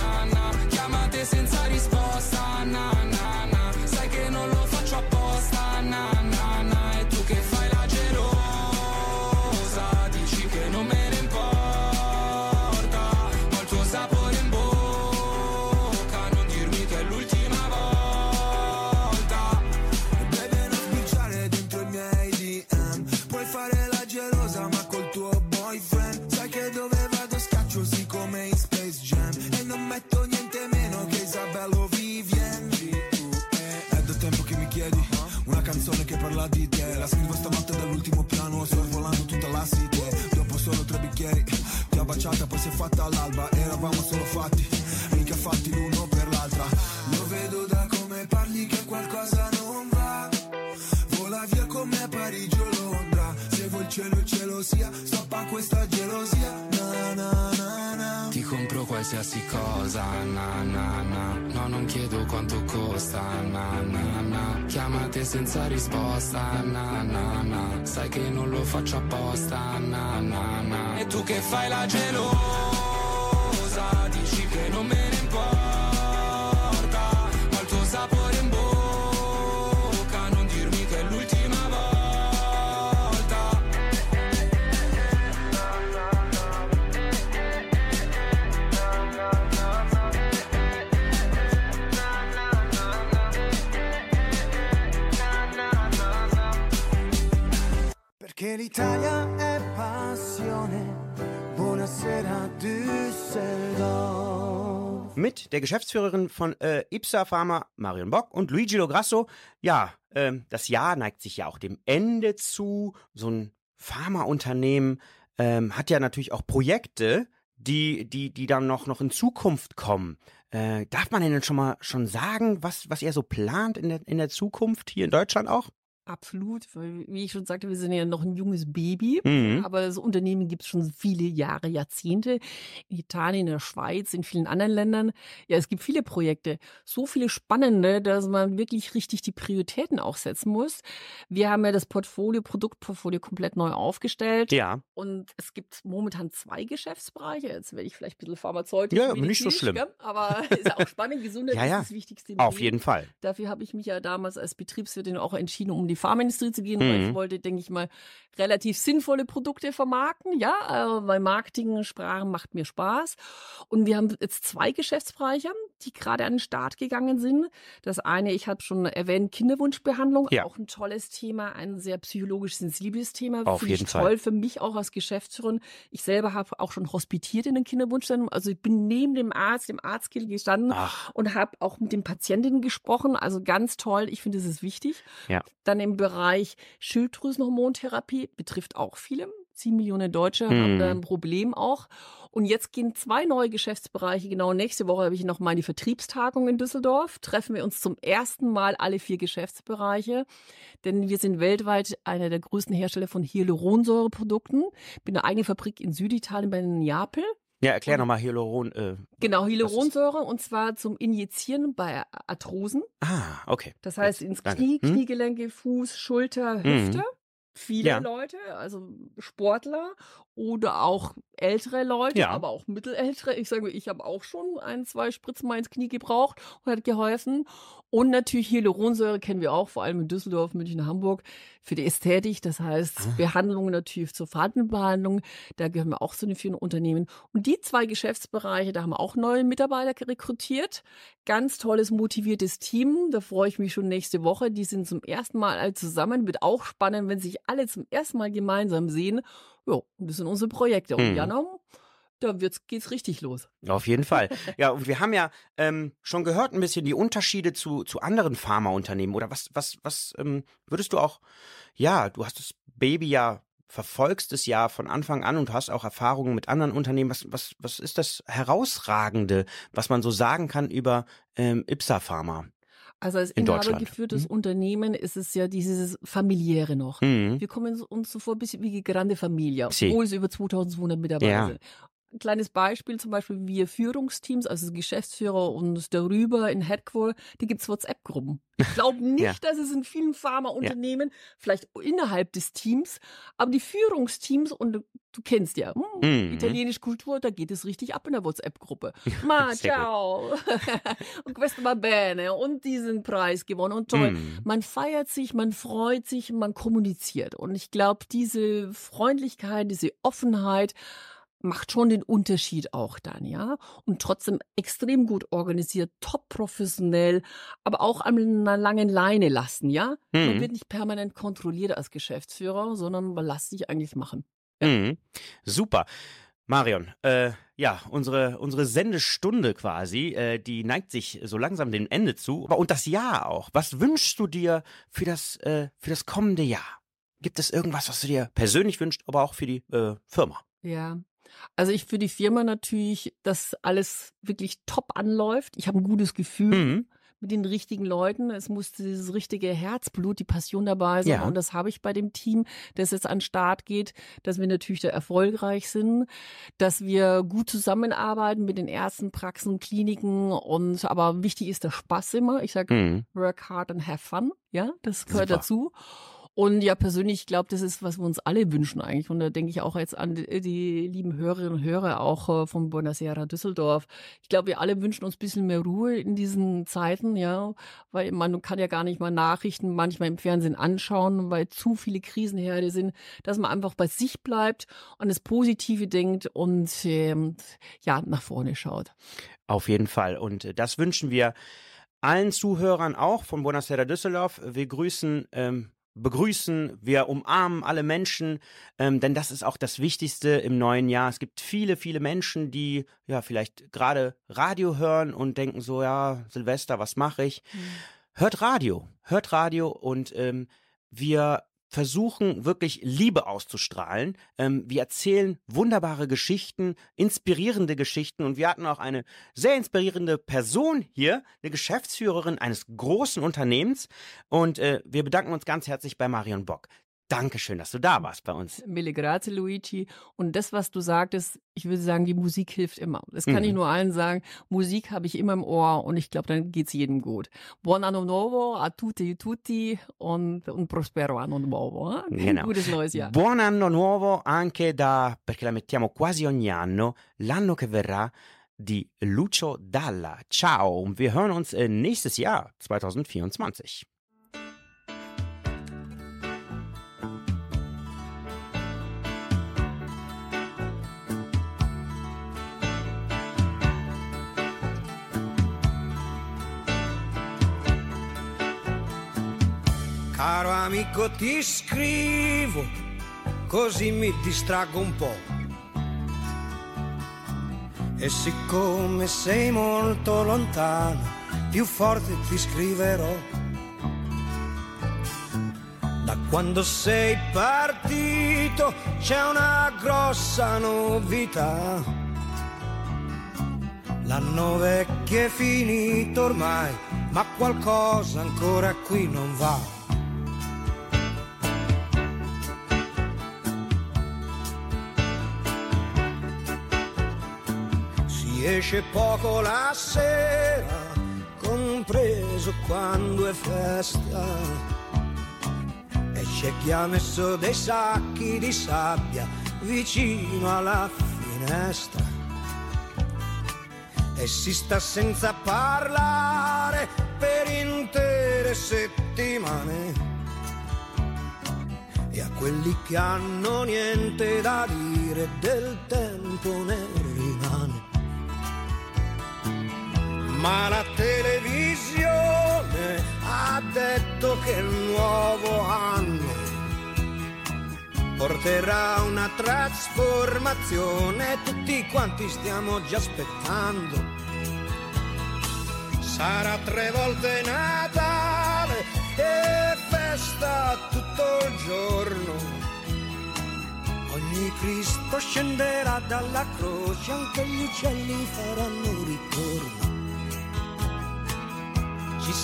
[64.84, 67.80] Chiamate senza risposta, na na na.
[67.84, 70.98] Sai che non lo faccio apposta, na na na.
[70.98, 72.83] E tu che fai la gelosa,
[105.54, 109.28] der Geschäftsführerin von äh, Ipsa Pharma, Marion Bock und Luigi Lograsso.
[109.60, 112.92] Ja, ähm, das Jahr neigt sich ja auch dem Ende zu.
[113.14, 115.00] So ein Pharmaunternehmen
[115.38, 120.18] ähm, hat ja natürlich auch Projekte, die, die, die dann noch, noch in Zukunft kommen.
[120.50, 124.00] Äh, darf man denn schon mal schon sagen, was, was ihr so plant in der,
[124.06, 125.70] in der Zukunft hier in Deutschland auch?
[126.06, 129.64] Absolut, weil, wie ich schon sagte, wir sind ja noch ein junges Baby, Mhm.
[129.64, 132.38] aber das Unternehmen gibt es schon viele Jahre, Jahrzehnte.
[132.88, 135.12] In Italien, in der Schweiz, in vielen anderen Ländern.
[135.48, 140.16] Ja, es gibt viele Projekte, so viele spannende, dass man wirklich richtig die Prioritäten auch
[140.18, 140.80] setzen muss.
[141.30, 144.80] Wir haben ja das Portfolio, Produktportfolio komplett neu aufgestellt Ja.
[144.92, 147.46] und es gibt momentan zwei Geschäftsbereiche.
[147.48, 148.98] Jetzt werde ich vielleicht ein bisschen pharmazeutisch.
[148.98, 149.74] Ja, aber nicht so schlimm.
[149.76, 149.86] gell?
[149.98, 151.76] Aber ist auch spannend, Gesundheit Ja, ja.
[151.80, 152.34] ist das Wichtigste.
[152.36, 153.08] Auf jeden Fall.
[153.22, 156.62] Dafür habe ich mich ja damals als Betriebswirtin auch entschieden, um in die Pharmaindustrie zu
[156.62, 157.08] gehen, weil Mhm.
[157.08, 157.88] ich wollte, denke ich mal,
[158.36, 160.40] relativ sinnvolle Produkte vermarkten.
[160.40, 160.54] Ja,
[160.98, 163.14] äh, weil Marketing, Sprachen macht mir Spaß.
[163.68, 165.50] Und wir haben jetzt zwei Geschäftsbereiche,
[165.82, 167.46] die gerade an den Start gegangen sind.
[167.82, 170.44] Das eine, ich habe schon erwähnt, Kinderwunschbehandlung, Ja.
[170.44, 173.42] auch ein tolles Thema, ein sehr psychologisch sensibles Thema.
[173.46, 174.02] Auf jeden ich Fall.
[174.02, 175.60] toll für mich auch als Geschäftsführerin.
[175.92, 178.28] Ich selber habe auch schon hospitiert in den Kinderwunschzentrum.
[178.32, 182.02] Also ich bin neben dem Arzt, dem Arztkind gestanden Ach, und habe auch mit den
[182.02, 183.14] Patientinnen gesprochen.
[183.14, 184.08] Also ganz toll.
[184.10, 185.04] Ich finde, das ist wichtig.
[185.28, 185.42] Ja.
[185.62, 189.28] Dann im Bereich Schilddrüsenhormontherapie betrifft auch viele.
[189.52, 190.78] Sieben Millionen Deutsche haben Hm.
[190.80, 191.86] da ein Problem auch.
[192.32, 194.28] Und jetzt gehen zwei neue Geschäftsbereiche.
[194.28, 197.20] Genau nächste Woche habe ich noch mal die Vertriebstagung in Düsseldorf.
[197.20, 200.26] Treffen wir uns zum ersten Mal alle vier Geschäftsbereiche.
[200.84, 204.64] Denn wir sind weltweit einer der größten Hersteller von Hyaluronsäureprodukten.
[205.04, 207.22] Bin eine eigene Fabrik in Süditalien bei Neapel.
[207.64, 208.72] Ja, erklär nochmal Hyaluron.
[208.72, 212.82] Äh, Genau, Hyaluronsäure und zwar zum Injizieren bei Arthrosen.
[213.00, 213.74] ah, okay.
[213.82, 214.62] Das heißt ins danke.
[214.62, 214.92] Knie, Hm?
[214.92, 216.62] Kniegelenke, Fuß, Schulter, Mhm.
[216.64, 217.02] Hüfte.
[217.56, 217.98] Viele Ja.
[217.98, 218.88] Leute, also
[219.18, 219.92] Sportler
[220.34, 222.30] oder auch ältere Leute, Ja.
[222.30, 223.34] aber auch mittelältere.
[223.34, 226.84] Ich sage, ich habe auch schon ein, zwei Spritzen mal ins Knie gebraucht und hat
[226.84, 227.46] geholfen.
[227.90, 231.22] Und natürlich Hyaluronsäure kennen wir auch, vor allem in Düsseldorf, München, Hamburg,
[231.62, 232.42] für die Ästhetik.
[232.42, 233.14] Das heißt, Ah.
[233.16, 235.20] Behandlungen natürlich zur Fadenbehandlung.
[235.56, 237.06] Da gehören wir auch zu den vielen Unternehmen.
[237.32, 240.82] Und die zwei Geschäftsbereiche, da haben wir auch neue Mitarbeiter rekrutiert.
[241.24, 243.10] Ganz tolles, motiviertes Team.
[243.12, 244.50] Da freue ich mich schon nächste Woche.
[244.50, 246.26] Die sind zum ersten Mal alle zusammen.
[246.26, 249.20] Wird auch spannend, wenn sich alle zum ersten Mal gemeinsam sehen.
[249.66, 250.96] Ja, das sind unsere Projekte.
[250.96, 251.16] Und Mhm.
[251.16, 251.42] Jana,
[252.20, 253.48] da wird's, geht's richtig los.
[253.68, 254.28] Auf jeden Fall.
[254.58, 258.36] Ja, und wir haben ja ähm, schon gehört ein bisschen die Unterschiede zu, zu anderen
[258.36, 259.14] Pharmaunternehmen.
[259.14, 261.20] Oder was, was, was ähm, würdest du auch,
[261.74, 265.84] ja, du hast das Baby ja, verfolgst es ja von Anfang an und hast auch
[265.84, 267.10] Erfahrungen mit anderen Unternehmen.
[267.10, 271.06] Was, was, was ist das Herausragende, was man so sagen kann über
[271.36, 272.46] ähm, Ipsa Pharma?
[273.04, 274.30] Also als In inhabergeführtes Mhm.
[274.34, 277.02] Unternehmen ist es ja dieses familiäre noch.
[277.02, 277.38] Mhm.
[277.38, 281.30] Wir kommen uns so vor, ein bisschen wie Grande Familia, obwohl es über 2200 Mitarbeiter
[281.30, 281.46] Ja.
[281.48, 281.58] sind.
[282.14, 287.68] Ein kleines Beispiel, zum Beispiel wir Führungsteams, also Geschäftsführer und darüber in Headquarter, da gibt's
[287.68, 288.40] WhatsApp-Gruppen.
[288.56, 289.34] Ich glaube nicht, Ja.
[289.40, 293.00] dass es in vielen Pharmaunternehmen, vielleicht innerhalb des Teams,
[293.36, 295.82] aber die Führungsteams, und du, kennst ja, hm,
[296.28, 296.34] Mhm.
[296.34, 298.92] italienische Kultur, da geht es richtig ab in der WhatsApp-Gruppe.
[299.26, 300.34] Ma, ciao.
[301.24, 302.32] und questo va bene.
[302.32, 304.12] Und diesen Preis gewonnen und toll.
[304.12, 304.38] Mhm.
[304.44, 307.34] Man feiert sich, man freut sich, man kommuniziert.
[307.34, 310.74] Und ich glaube, diese Freundlichkeit, diese Offenheit
[311.44, 313.56] macht schon den Unterschied auch dann, ja.
[313.84, 317.22] Und trotzdem extrem gut organisiert, top professionell,
[317.62, 319.96] aber auch an einer langen Leine lassen, ja.
[320.12, 320.40] Man Mhm.
[320.40, 324.24] wird nicht permanent kontrolliert als Geschäftsführer, sondern man lässt sich eigentlich machen.
[324.60, 324.98] Mhm.
[325.44, 325.86] Super.
[326.46, 332.16] Marion, äh, ja, unsere, unsere Sendestunde quasi, äh, die neigt sich so langsam dem Ende
[332.16, 332.44] zu.
[332.44, 333.48] Aber und das Jahr auch.
[333.54, 336.80] Was wünschst du dir für das, äh, für das kommende Jahr?
[337.22, 340.40] Gibt es irgendwas, was du dir persönlich wünschst, aber auch für die äh, Firma?
[340.62, 340.98] Ja.
[341.56, 345.56] Also ich für die Firma natürlich, dass alles wirklich top anläuft.
[345.56, 346.54] Ich habe ein gutes Gefühl.
[346.54, 346.86] Mhm.
[347.20, 348.30] mit den richtigen Leuten.
[348.30, 351.12] Es muss dieses richtige Herzblut, die Passion dabei sein.
[351.12, 351.22] Ja.
[351.22, 354.46] Und das habe ich bei dem Team, das jetzt an den Start geht, dass wir
[354.46, 356.04] natürlich da erfolgreich sind,
[356.58, 362.12] dass wir gut zusammenarbeiten mit den ersten Praxen, Kliniken und aber wichtig ist der Spaß
[362.12, 362.42] immer.
[362.42, 363.06] Ich sage, Mhm.
[363.14, 364.30] work hard and have fun.
[364.50, 365.38] Ja, das gehört Super.
[365.38, 365.72] dazu.
[366.36, 369.08] Und ja, persönlich, ich glaube, das ist, was wir uns alle wünschen eigentlich.
[369.08, 372.46] Und da denke ich auch jetzt an die, die lieben Hörerinnen und Hörer auch äh,
[372.48, 373.86] von Buonasera Düsseldorf.
[374.20, 377.54] Ich glaube, wir alle wünschen uns ein bisschen mehr Ruhe in diesen Zeiten, ja,
[377.92, 382.00] weil man kann ja gar nicht mal Nachrichten manchmal im Fernsehen anschauen, weil zu viele
[382.00, 384.66] Krisenherde sind, dass man einfach bei sich bleibt,
[384.98, 387.36] an das Positive denkt und ähm,
[387.84, 388.92] ja, nach vorne schaut.
[389.46, 390.16] Auf jeden Fall.
[390.16, 391.32] Und äh, das wünschen wir
[392.00, 394.40] allen Zuhörern auch von Buonasera Düsseldorf.
[394.44, 398.40] Wir grüßen, ähm, begrüßen, wir umarmen alle Menschen,
[398.78, 401.08] ähm, denn das ist auch das Wichtigste im neuen Jahr.
[401.08, 406.24] Es gibt viele, viele Menschen, die ja vielleicht gerade Radio hören und denken so, ja,
[406.28, 407.42] Silvester, was mache ich?
[408.12, 410.48] Hört Radio, hört Radio und ähm,
[410.90, 414.16] wir versuchen wirklich Liebe auszustrahlen.
[414.38, 419.04] Ähm, wir erzählen wunderbare Geschichten, inspirierende Geschichten und wir hatten auch eine
[419.34, 423.88] sehr inspirierende Person hier, eine Geschäftsführerin eines großen Unternehmens
[424.28, 426.68] und äh, wir bedanken uns ganz herzlich bei Marion Bock.
[427.08, 428.62] Dankeschön, dass du da warst bei uns.
[428.66, 429.86] Mille grazie, Luigi.
[430.16, 433.02] Und das, was du sagtest, ich würde sagen, die Musik hilft immer.
[433.12, 433.44] Das kann Mhm.
[433.44, 434.22] ich nur allen sagen.
[434.48, 437.28] Musik habe ich immer im Ohr und ich glaube, dann geht's jedem gut.
[437.62, 441.94] Buon anno nuovo a tutti e tutti und, und prospero anno nuovo.
[442.08, 442.16] Eh?
[442.24, 442.44] Genau.
[442.44, 443.12] Gutes neues Jahr.
[443.12, 448.10] Buon anno nuovo anche da, perché la mettiamo quasi ogni anno, l'anno che verrà
[448.56, 450.18] di Lucio Dalla.
[450.28, 453.84] Ciao und wir hören uns äh, nächstes Jahr, 2024.
[470.34, 472.64] Caro amico ti scrivo,
[473.46, 475.16] così mi distraggo un po'.
[477.96, 480.98] E siccome sei molto lontano,
[481.50, 483.14] più forte ti scriverò.
[486.04, 491.80] Da quando sei partito c'è una grossa novità.
[494.02, 496.74] L'anno vecchio è finito ormai,
[497.10, 499.73] ma qualcosa ancora qui non va.
[508.44, 510.92] Si esce poco la sera,
[511.42, 514.22] compreso quando è festa.
[516.12, 519.26] E c'è chi ha messo dei sacchi di sabbia
[519.62, 522.04] vicino alla finestra
[524.16, 526.86] e si sta senza parlare
[527.18, 529.92] per intere settimane.
[532.10, 537.13] E a quelli che hanno niente da dire del tempo ne
[540.44, 546.34] Ma la televisione ha detto che il nuovo anno
[548.18, 554.04] porterà una trasformazione, tutti quanti stiamo già aspettando.
[556.00, 558.84] Sarà tre volte Natale
[559.16, 562.34] e festa tutto il giorno.
[564.12, 569.83] Ogni Cristo scenderà dalla croce, anche gli uccelli faranno ritorno.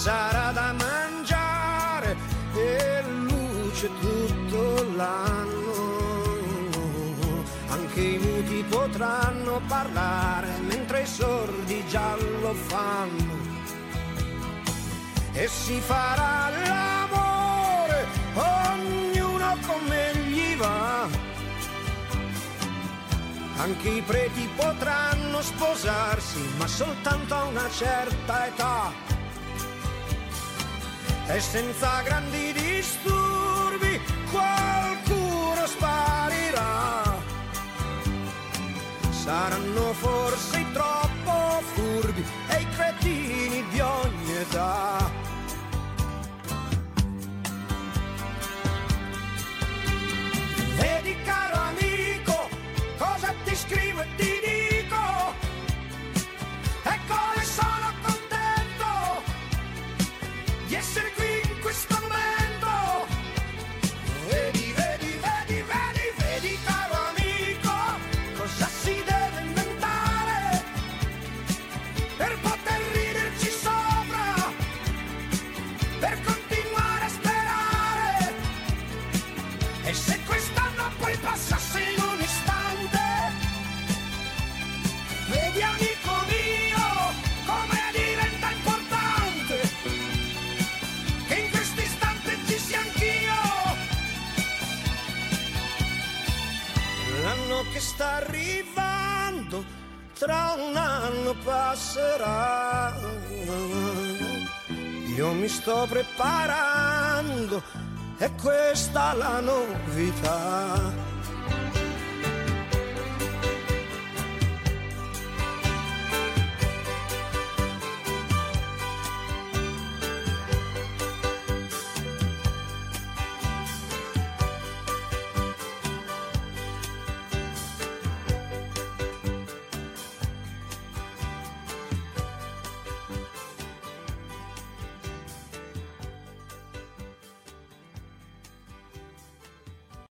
[0.00, 2.16] Sarà da mangiare
[2.54, 5.60] e luce tutto l'anno
[7.68, 13.38] anche i muti potranno parlare mentre i sordi già lo fanno.
[15.32, 21.08] E si farà l'amore, ognuno come gli va.
[23.58, 29.10] Anche i preti potranno sposarsi, ma soltanto a una certa età.
[31.32, 34.00] E senza grandi disturbi
[34.32, 37.14] qualcuno sparirà
[39.10, 44.89] saranno forse troppo furbi e i cretini di ogni età.